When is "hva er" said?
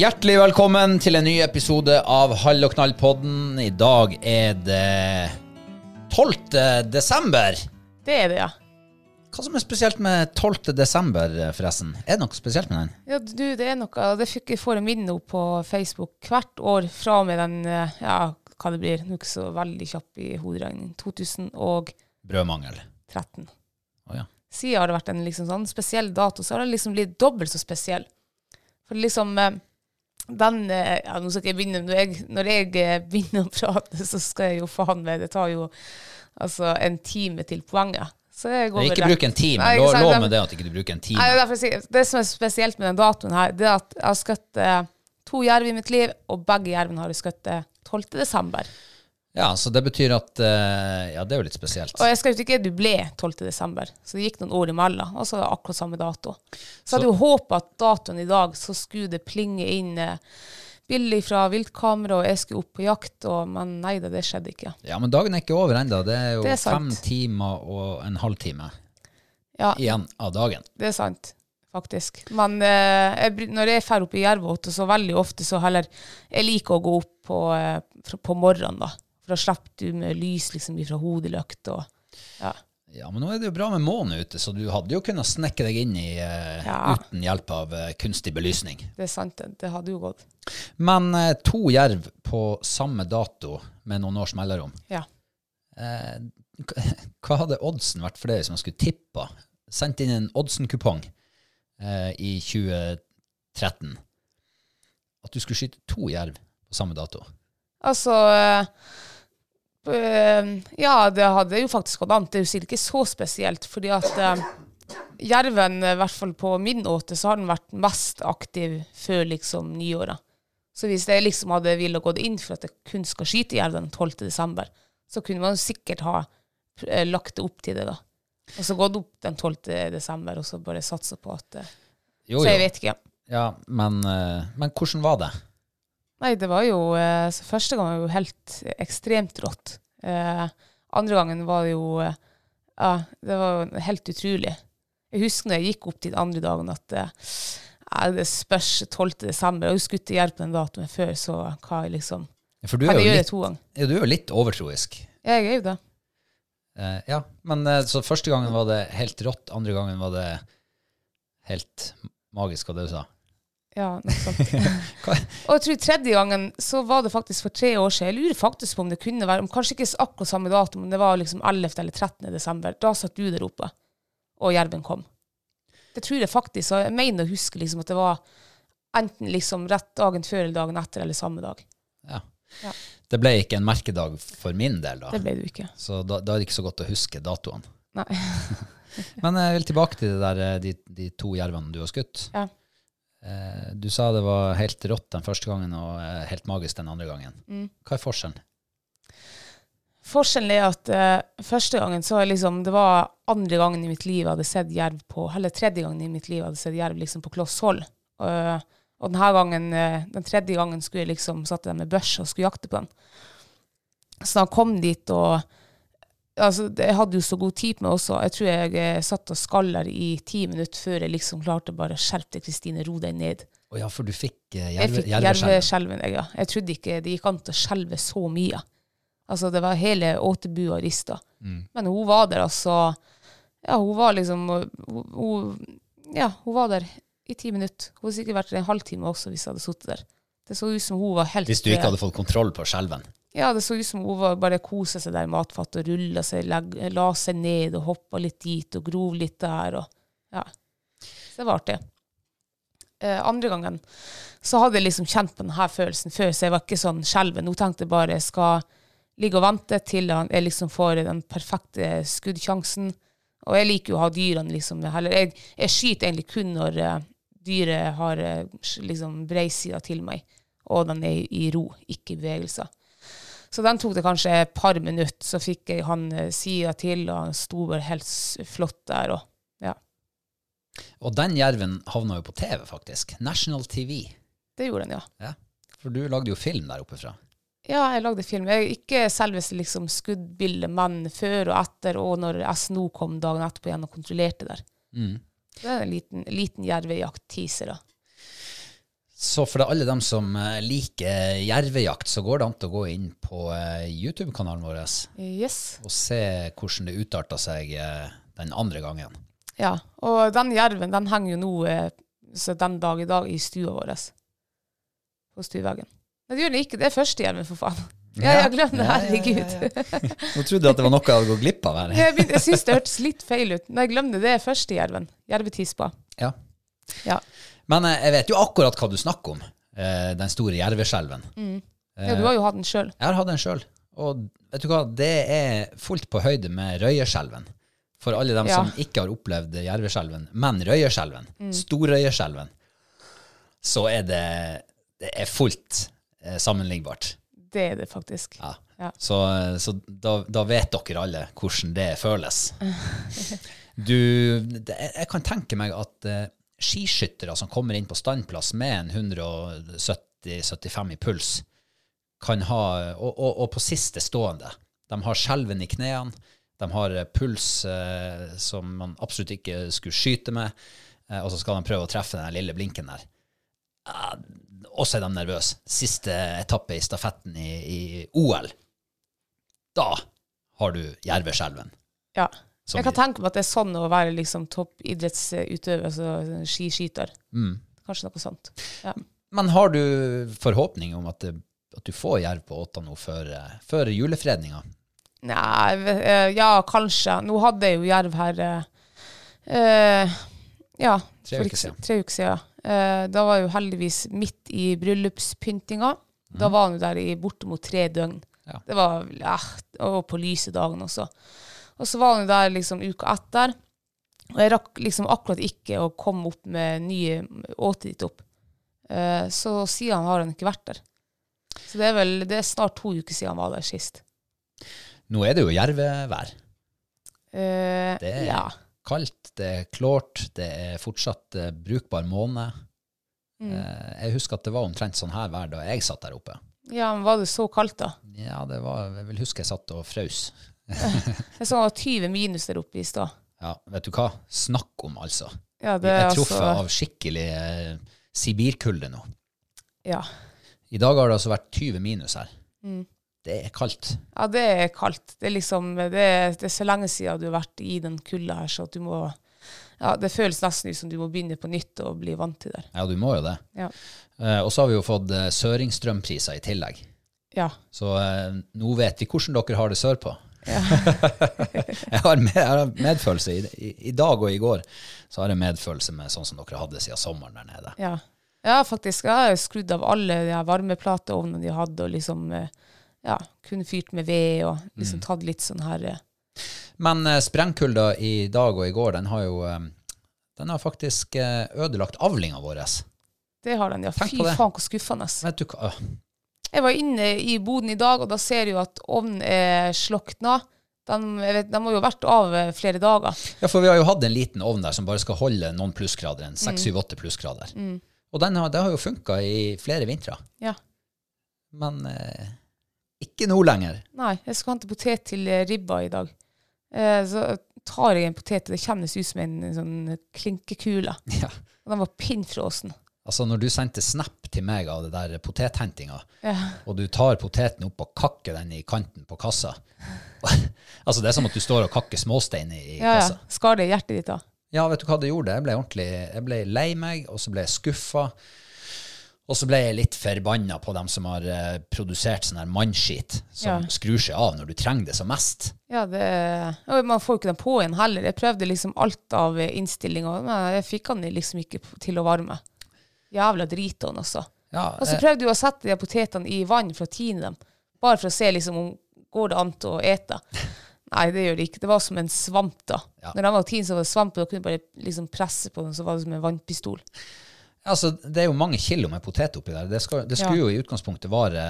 197.84-198.02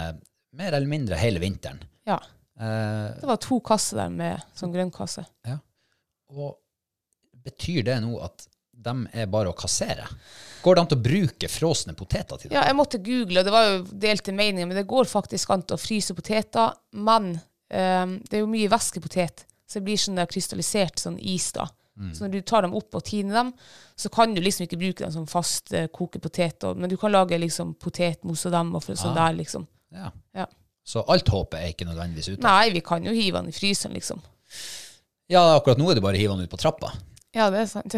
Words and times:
mer 0.52 0.72
eller 0.76 0.86
mindre 0.90 1.16
hele 1.16 1.40
vinteren. 1.40 1.80
Ja. 2.08 2.18
Eh, 2.60 3.16
Det 3.20 3.28
var 3.28 3.36
to 3.40 3.60
kasser 3.64 3.96
der 4.02 4.08
med 4.10 4.42
sånn 4.54 4.72
grønnkasse. 4.74 5.24
ja. 5.46 5.58
Og 6.30 6.58
betyr 7.42 7.82
det 7.84 7.96
nå 8.04 8.20
at 8.22 8.44
de 8.72 8.92
er 9.12 9.26
bare 9.26 9.48
å 9.50 9.56
kassere? 9.56 10.04
Går 10.62 10.74
det 10.76 10.80
an 10.82 10.88
til 10.90 10.98
å 10.98 11.02
bruke 11.04 11.48
frosne 11.48 11.94
poteter 11.96 12.36
til 12.40 12.50
det? 12.50 12.54
Ja, 12.58 12.64
jeg 12.68 12.76
måtte 12.76 12.98
google, 13.02 13.40
og 13.40 13.46
det 13.48 13.52
var 13.54 13.64
jo 13.70 13.82
delte 14.02 14.32
meninger, 14.36 14.66
men 14.68 14.76
det 14.76 14.86
går 14.90 15.04
faktisk 15.08 15.50
an 15.54 15.62
til 15.62 15.76
å 15.78 15.80
fryse 15.80 16.14
poteter. 16.14 16.74
Men 16.92 17.30
um, 17.72 18.16
det 18.28 18.36
er 18.36 18.42
jo 18.44 18.50
mye 18.50 18.68
væskepotet, 18.72 19.46
så 19.66 19.78
det 19.80 19.84
blir 19.86 19.96
sånn 20.02 20.16
der 20.20 20.26
krystallisert 20.30 20.98
sånn 21.00 21.18
is 21.20 21.52
da. 21.56 21.68
Så 22.14 22.22
når 22.24 22.30
du 22.32 22.40
tar 22.48 22.62
dem 22.64 22.72
opp 22.78 22.94
og 22.96 23.02
tiner 23.04 23.34
dem, 23.36 23.48
så 23.98 24.08
kan 24.08 24.32
du 24.32 24.40
liksom 24.40 24.64
ikke 24.64 24.78
bruke 24.80 25.02
dem 25.04 25.12
som 25.12 25.26
fast 25.28 25.68
uh, 25.76 25.84
kokepotet, 25.92 26.64
og- 26.64 26.78
men 26.80 26.88
du 26.88 26.96
kan 26.96 27.12
lage 27.12 27.36
liksom 27.38 27.74
potetmos 27.76 28.46
av 28.46 28.52
dem 28.52 28.70
og 28.74 28.82
sånn 28.86 28.96
sånn 28.96 29.14
der 29.18 29.34
liksom. 29.36 29.66
Ja. 29.92 30.08
Ja. 30.34 30.46
Så 30.86 31.02
alt 31.06 31.28
håpet 31.28 31.58
er 31.60 31.68
ikke 31.74 31.84
nødvendigvis 31.90 32.30
ute? 32.32 32.42
Nei, 32.46 32.70
vi 32.72 32.80
kan 32.80 33.04
jo 33.04 33.12
hive 33.12 33.36
den 33.42 33.48
i 33.52 33.52
fryseren 33.52 33.92
liksom. 33.94 34.22
Ja, 35.30 35.42
akkurat 35.58 35.78
nå 35.78 35.90
er 35.90 35.94
det 36.00 36.02
bare 36.02 36.16
å 36.18 36.22
hive 36.22 36.34
den 36.38 36.46
ut 36.48 36.50
på 36.50 36.58
trappa. 36.58 36.90
Ja, 37.36 37.46
det 37.54 37.60
er 37.62 37.68
sant. 37.70 37.94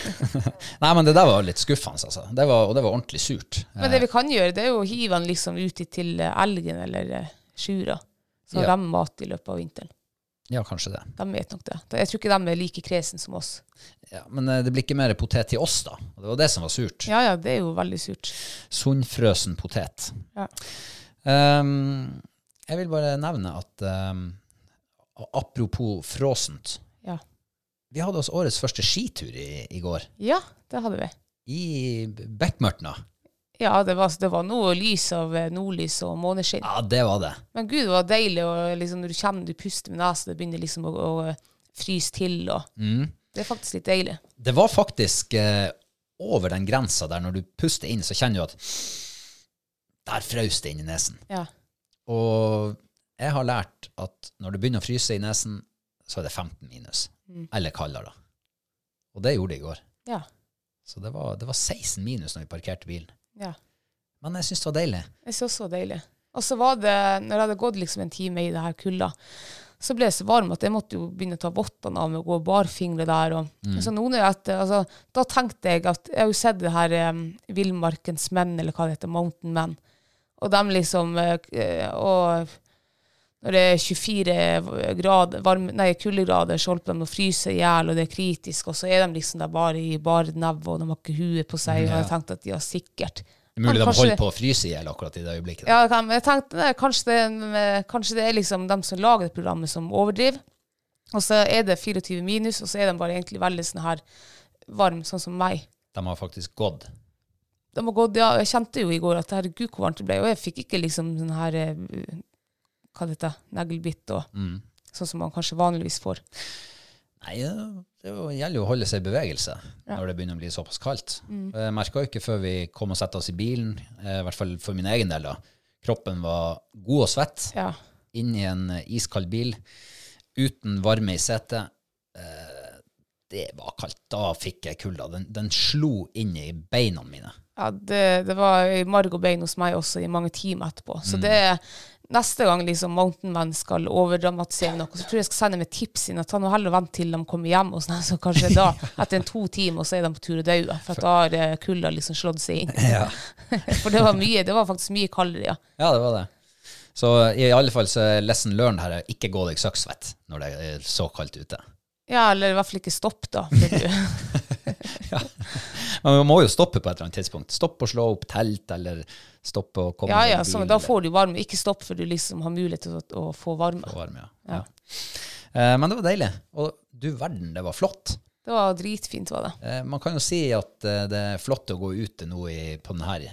Nei, 0.82 0.90
men 0.96 1.04
det 1.04 1.12
der 1.12 1.26
var 1.28 1.44
litt 1.44 1.60
skuffende, 1.60 2.00
altså. 2.08 2.22
Det 2.32 2.46
var, 2.48 2.70
og 2.70 2.76
det 2.76 2.84
var 2.86 2.94
ordentlig 2.94 3.20
surt. 3.20 3.58
Men 3.76 3.92
det 3.92 4.00
vi 4.06 4.08
kan 4.08 4.30
gjøre, 4.32 4.54
det 4.56 4.62
er 4.64 4.70
jo 4.72 4.78
å 4.80 4.86
hive 4.88 5.12
den 5.18 5.28
liksom 5.28 5.58
ut 5.60 5.82
til 5.92 6.14
eh, 6.24 6.38
elgen 6.44 6.80
eller 6.86 7.10
uh, 7.20 7.34
sjura. 7.56 7.98
Så 8.48 8.56
Ja. 8.62 8.62
har 8.64 8.76
de 8.78 8.88
mat 8.94 9.20
i 9.26 9.28
løpet 9.28 9.52
av 9.52 9.60
vinteren. 9.60 9.92
Ja, 10.48 10.62
kanskje 10.64 10.92
det. 10.94 11.02
De 11.18 11.26
vet 11.32 11.52
nok 11.52 11.64
det. 11.66 11.76
Jeg 11.98 12.08
tror 12.08 12.20
ikke 12.20 12.30
de 12.38 12.50
er 12.52 12.58
like 12.60 12.82
kresen 12.86 13.18
som 13.18 13.34
oss. 13.34 13.50
Ja, 14.12 14.22
men 14.30 14.48
eh, 14.48 14.62
det 14.64 14.72
blir 14.72 14.86
ikke 14.86 14.96
mer 14.96 15.12
potet 15.18 15.50
til 15.52 15.60
oss, 15.60 15.80
da. 15.84 15.96
Det 16.16 16.28
var 16.30 16.40
det 16.40 16.48
som 16.52 16.64
var 16.64 16.72
surt. 16.72 17.08
Ja, 17.10 17.22
ja, 17.26 17.36
det 17.36 17.56
er 17.56 17.60
jo 17.64 17.72
veldig 17.76 17.98
surt. 18.00 18.30
Sunnfrøsen 18.72 19.56
potet. 19.60 20.12
Ja. 20.38 20.46
Um, 21.26 22.22
jeg 22.70 22.78
vil 22.80 22.90
bare 22.90 23.16
nevne 23.18 23.52
at 23.58 23.84
um, 24.14 24.28
apropos 25.34 26.06
fråsent 26.06 26.78
Ja. 27.06 27.18
Vi 27.96 28.02
hadde 28.04 28.20
oss 28.20 28.28
årets 28.28 28.58
første 28.60 28.84
skitur 28.84 29.32
i, 29.32 29.64
i 29.72 29.80
går. 29.80 30.02
Ja, 30.20 30.36
det 30.70 30.82
hadde 30.84 30.98
vi. 31.00 31.06
I 31.56 31.60
Bekkmørtna. 32.12 32.92
Ja, 33.62 33.78
det 33.88 33.94
var, 33.96 34.12
det 34.20 34.28
var 34.28 34.44
noe 34.44 34.74
lys 34.76 35.06
av 35.16 35.32
eh, 35.38 35.46
nordlys 35.54 35.94
og 36.04 36.18
måneskinn. 36.20 36.60
Ja, 36.66 36.82
det 36.84 37.00
var 37.08 37.22
det. 37.22 37.30
Men 37.56 37.70
gud, 37.70 37.86
det 37.86 37.94
var 37.94 38.04
deilig, 38.10 38.42
og 38.44 38.74
liksom 38.82 39.00
når 39.00 39.14
du 39.14 39.16
kjenner 39.16 39.46
du 39.48 39.54
puster 39.56 39.94
med 39.94 40.02
nesa, 40.02 40.28
det 40.28 40.36
begynner 40.36 40.60
liksom 40.60 40.84
å, 40.90 40.92
å 40.92 41.14
fryse 41.76 42.12
til, 42.18 42.36
og 42.52 42.66
Mm. 42.76 43.06
det 43.32 43.40
er 43.44 43.48
faktisk 43.48 43.78
litt 43.78 43.88
deilig. 43.88 44.18
Det 44.36 44.52
var 44.60 44.68
faktisk 44.68 45.38
eh, 45.40 45.70
over 46.20 46.52
den 46.52 46.68
grensa 46.68 47.08
der 47.08 47.24
når 47.24 47.38
du 47.38 47.42
puster 47.60 47.88
inn, 47.88 48.04
så 48.04 48.16
kjenner 48.16 48.42
du 48.42 48.44
at 48.50 48.68
der 50.12 50.28
frøs 50.28 50.60
det 50.64 50.74
inn 50.74 50.84
i 50.84 50.90
nesen. 50.90 51.16
Ja. 51.32 51.46
Og 52.12 52.76
jeg 53.16 53.32
har 53.32 53.48
lært 53.48 53.88
at 53.96 54.34
når 54.44 54.52
det 54.54 54.60
begynner 54.62 54.84
å 54.84 54.86
fryse 54.86 55.16
i 55.16 55.22
nesen, 55.24 55.62
så 56.06 56.20
er 56.20 56.28
det 56.28 56.32
15 56.32 56.70
minus. 56.70 57.06
Eller 57.54 57.74
kaldere, 57.74 58.10
da. 58.10 58.24
Og 59.16 59.24
det 59.24 59.34
gjorde 59.34 59.54
det 59.54 59.60
i 59.60 59.64
går. 59.64 59.84
Ja. 60.06 60.20
Så 60.86 61.00
det 61.02 61.10
var, 61.10 61.36
det 61.40 61.48
var 61.48 61.56
16 61.56 62.04
minus 62.04 62.36
når 62.36 62.44
vi 62.44 62.52
parkerte 62.56 62.90
bilen. 62.90 63.10
ja. 63.40 63.54
Men 64.24 64.38
jeg 64.40 64.46
syns 64.48 64.62
det 64.62 64.66
var 64.70 64.74
deilig. 64.78 65.00
Jeg 65.26 65.34
synes 65.36 65.46
også 65.46 65.58
det 65.58 65.66
var 65.66 65.76
deilig. 65.76 65.98
Og 66.36 66.44
så 66.44 66.56
var 66.60 66.78
det, 66.80 66.96
når 67.24 67.32
jeg 67.32 67.42
hadde 67.44 67.56
gått 67.60 67.78
liksom 67.80 68.02
en 68.02 68.12
time 68.12 68.42
i 68.42 68.52
det 68.52 68.62
her 68.64 68.76
kulda, 68.80 69.08
så 69.86 69.94
ble 69.96 70.08
jeg 70.08 70.16
så 70.16 70.26
varm 70.28 70.52
at 70.54 70.64
jeg 70.64 70.72
måtte 70.72 70.96
jo 70.96 71.06
begynne 71.12 71.36
å 71.36 71.40
ta 71.40 71.50
vottene 71.52 72.00
av 72.00 72.10
meg 72.12 72.22
og 72.22 72.30
gå 72.30 72.38
barfingre 72.48 73.06
der. 73.08 73.34
Og, 73.38 73.50
så 73.84 73.92
noen 73.92 74.16
er 74.16 74.24
at, 74.30 74.48
altså, 74.52 74.82
da 75.14 75.24
tenkte 75.28 75.74
jeg 75.74 75.84
at 75.88 76.08
Jeg 76.10 76.18
har 76.22 76.30
jo 76.30 76.38
sett 76.38 76.60
det 76.62 76.72
her 76.72 76.94
um, 77.10 77.22
Villmarkens 77.58 78.30
menn, 78.36 78.54
eller 78.60 78.76
hva 78.76 78.88
det 78.88 78.96
heter, 78.96 79.12
Mountain 79.12 79.52
Men. 79.56 79.76
Og 80.40 80.52
de 80.52 80.62
liksom 80.76 81.16
uh, 81.16 81.36
Og 82.00 82.56
når 83.44 83.52
det 83.52 83.62
er 83.62 83.80
24 83.82 84.94
grader, 84.98 85.42
varme, 85.44 85.72
nei, 85.76 85.90
kuldegrader, 86.00 86.58
så 86.58 86.72
holder 86.72 86.94
de 86.94 87.04
å 87.04 87.08
fryse 87.08 87.52
i 87.52 87.58
hjel, 87.60 87.92
og 87.92 87.98
det 87.98 88.06
er 88.06 88.12
kritisk, 88.14 88.70
og 88.72 88.78
så 88.78 88.88
er 88.88 89.04
de 89.04 89.18
liksom 89.18 89.42
der 89.42 89.52
bare 89.52 89.80
i 89.80 89.98
bare 90.02 90.34
neve, 90.34 90.64
og 90.72 90.80
de 90.80 90.88
har 90.88 90.98
ikke 90.98 91.16
huet 91.18 91.50
på 91.50 91.60
seg. 91.60 91.84
Og 91.84 91.92
jeg 91.92 92.08
tenkte 92.10 92.38
at 92.38 92.46
de 92.46 92.54
har 92.54 92.64
sikkert. 92.64 93.22
Det 93.22 93.62
er 93.62 93.68
mulig 93.68 93.80
de 93.80 93.86
holder 93.88 94.18
på 94.20 94.28
å 94.28 94.34
fryse 94.34 94.68
i 94.68 94.72
hjel 94.72 94.88
akkurat 94.90 95.14
i 95.16 95.22
det 95.24 95.36
øyeblikket. 95.38 95.68
da. 95.68 95.78
ja, 95.84 96.02
jeg 96.16 96.24
tenkte 96.26 96.60
nei, 96.60 96.72
kanskje, 96.76 97.20
det, 97.54 97.64
kanskje 97.92 98.18
det 98.18 98.26
er 98.26 98.36
liksom 98.36 98.66
dem 98.68 98.82
som 98.84 99.00
lager 99.04 99.28
det 99.28 99.36
programmet 99.36 99.72
som 99.72 99.88
overdriver. 99.92 100.40
Og 101.14 101.22
så 101.22 101.44
er 101.44 101.62
det 101.64 101.78
24 101.78 102.22
minus, 102.26 102.60
og 102.64 102.68
så 102.68 102.82
er 102.82 102.90
de 102.90 102.98
bare 102.98 103.14
egentlig 103.14 103.40
veldig 103.40 103.64
sånn 103.64 103.84
her 103.84 104.02
varm, 104.66 105.04
sånn 105.06 105.22
som 105.22 105.36
meg. 105.38 105.68
De 105.94 106.02
har 106.04 106.18
faktisk 106.18 106.56
gått. 106.58 106.88
De 107.76 107.84
har 107.84 107.96
gått, 107.96 108.18
ja, 108.18 108.32
jeg 108.40 108.50
kjente 108.50 108.82
jo 108.82 108.90
i 108.92 109.00
går 109.00 109.20
at 109.20 109.36
herregud 109.36 109.70
hvor 109.70 109.86
varmt 109.86 110.00
det 110.00 110.08
ble, 110.08 110.18
og 110.24 110.30
jeg 110.32 110.40
fikk 110.40 110.62
ikke 110.64 110.80
liksom 110.82 111.14
sånn 111.20 111.34
her 111.36 111.56
eh, 111.60 111.74
Hva 112.96 113.06
det 113.06 113.18
heter 113.18 113.36
Neglbitt 113.52 114.10
og 114.16 114.24
Mm. 114.34 114.62
sånn 114.92 115.06
som 115.10 115.20
man 115.20 115.30
kanskje 115.34 115.58
vanligvis 115.58 115.98
får. 116.00 116.20
Nei, 117.26 117.40
det 117.42 118.12
gjelder 118.12 118.54
jo 118.54 118.62
å 118.64 118.68
holde 118.70 118.86
seg 118.86 119.02
i 119.02 119.10
bevegelse 119.10 119.56
Ja. 119.86 119.96
når 119.96 120.06
det 120.06 120.16
begynner 120.16 120.36
å 120.36 120.38
bli 120.38 120.48
såpass 120.54 120.78
kaldt. 120.78 121.20
Jeg 121.28 121.74
merka 121.74 122.04
ikke 122.06 122.22
før 122.22 122.40
vi 122.40 122.66
kom 122.68 122.90
og 122.94 122.96
satte 122.96 123.16
oss 123.18 123.28
i 123.28 123.32
bilen, 123.36 123.78
eh, 124.04 124.20
i 124.20 124.22
hvert 124.22 124.34
fall 124.34 124.56
for 124.58 124.74
min 124.74 124.86
egen 124.86 125.08
del, 125.08 125.22
da. 125.22 125.36
Kroppen 125.84 126.22
var 126.22 126.60
god 126.84 127.02
og 127.02 127.08
svett 127.08 127.52
Ja. 127.54 127.72
inn 128.14 128.34
i 128.34 128.44
en 128.44 128.68
iskald 128.86 129.28
bil 129.28 129.54
uten 130.38 130.80
varme 130.82 131.14
i 131.14 131.18
setet. 131.18 131.70
Eh, 132.16 132.78
det 133.28 133.50
var 133.58 133.74
kaldt. 133.78 133.98
Da 134.08 134.32
fikk 134.34 134.62
jeg 134.70 134.78
kulda. 134.78 135.08
Den, 135.10 135.26
den 135.32 135.50
slo 135.50 136.08
inn 136.14 136.36
i 136.36 136.52
beina 136.52 137.02
mine. 137.02 137.32
Ja, 137.58 137.70
det, 137.70 138.26
det 138.26 138.36
var 138.36 138.68
marg 138.84 139.14
og 139.16 139.20
bein 139.22 139.40
hos 139.40 139.56
meg 139.56 139.74
også 139.74 140.02
i 140.04 140.06
mange 140.12 140.30
timer 140.30 140.70
etterpå. 140.70 140.98
Så 141.02 141.18
det 141.20 141.58
neste 142.14 142.44
gang 142.44 142.62
liksom 142.66 142.92
Mountainman 142.94 143.52
skal 143.54 143.88
overdramatisere 143.90 144.76
noe, 144.78 144.90
så 144.92 145.04
tror 145.04 145.18
jeg 145.18 145.24
jeg 145.24 145.28
skal 145.30 145.38
sende 145.38 145.58
dem 145.58 145.66
et 145.66 145.72
tips 145.74 146.08
inn 146.12 146.22
at 146.22 146.28
ta 146.30 146.40
nå 146.42 146.50
heller 146.52 146.74
vent 146.74 146.92
til 146.94 147.12
de 147.14 147.20
kommer 147.28 147.50
hjem, 147.50 147.72
og 147.76 147.84
sånn, 147.84 148.02
så 148.08 148.18
kanskje 148.22 148.52
da, 148.54 148.68
etter 149.02 149.20
en 149.20 149.28
to 149.28 149.46
timer, 149.52 149.86
så 149.86 149.98
er 149.98 150.06
de 150.06 150.12
på 150.16 150.24
tur 150.28 150.40
å 150.42 150.46
dø. 150.46 150.58
For 150.86 151.02
da 151.02 151.14
har 151.22 151.36
eh, 151.36 151.56
kulda 151.62 151.92
liksom 151.94 152.18
slått 152.18 152.42
seg 152.42 152.64
inn. 152.64 152.74
Ja. 152.86 153.06
For 153.82 153.94
det 153.94 154.02
var 154.06 154.18
mye, 154.18 154.44
det 154.46 154.56
var 154.56 154.68
faktisk 154.68 154.94
mye 154.96 155.12
kaldere, 155.12 155.52
ja. 155.52 155.56
ja, 155.82 155.92
det 155.92 156.02
var 156.02 156.18
det. 156.20 156.26
Så 156.96 157.08
i 157.36 157.50
alle 157.52 157.72
fall 157.74 157.88
så 157.92 158.00
er 158.00 158.22
lesson 158.24 158.54
learned 158.56 158.80
her 158.80 158.94
er 158.96 159.10
ikke 159.12 159.28
gå 159.28 159.42
deg 159.50 159.58
søkksvett 159.60 160.14
når 160.32 160.40
det 160.42 160.46
er 160.70 160.86
så 160.86 161.10
kaldt 161.12 161.36
ute. 161.36 161.58
Ja, 162.08 162.30
eller 162.30 162.54
i 162.54 162.56
hvert 162.56 162.68
fall 162.70 162.80
ikke 162.80 162.94
stopp, 162.94 163.26
da. 163.34 163.42
Men 163.52 163.74
man 166.06 166.26
må 166.28 166.40
jo 166.44 166.50
stoppe 166.50 166.78
på 166.78 166.90
et 166.90 166.94
eller 166.94 167.08
annet 167.08 167.18
tidspunkt. 167.18 167.54
Stoppe 167.54 167.86
å 167.86 167.90
slå 167.90 168.04
opp 168.14 168.26
telt, 168.30 168.70
eller 168.74 169.02
stoppe 169.46 169.88
å 169.88 169.94
komme 169.98 170.14
ja, 170.14 170.36
ja, 170.36 170.42
bil, 170.42 170.52
så, 170.52 170.62
da 170.68 170.78
får 170.82 171.06
du 171.06 171.10
varme. 171.14 171.40
Ikke 171.42 171.58
stopp 171.58 171.82
før 171.86 171.98
du 171.98 172.04
liksom 172.06 172.44
har 172.46 172.54
mulighet 172.54 172.86
til 172.86 172.98
å, 172.98 173.02
å 173.22 173.32
få 173.36 173.56
varme. 173.58 173.86
få 173.90 174.04
varme. 174.04 174.28
Ja. 174.46 174.60
Ja. 174.60 174.62
Eh, 175.56 175.74
men 175.80 175.90
det 175.90 175.98
var 175.98 176.06
deilig. 176.06 176.30
Og 176.60 176.70
du 176.90 177.10
verden, 177.18 177.50
det 177.56 177.64
var 177.66 177.76
flott. 177.76 178.16
Det 178.46 178.54
var 178.54 178.76
dritfint, 178.78 179.30
var 179.34 179.48
det. 179.48 179.52
Eh, 179.68 179.82
man 179.84 180.00
kan 180.02 180.14
jo 180.14 180.22
si 180.22 180.44
at 180.54 180.86
eh, 180.86 181.08
det 181.10 181.22
er 181.32 181.42
flott 181.42 181.74
å 181.74 181.80
gå 181.80 181.90
ute 181.98 182.28
nå 182.30 182.44
i, 182.52 182.60
på 182.78 182.94
denne 182.94 183.32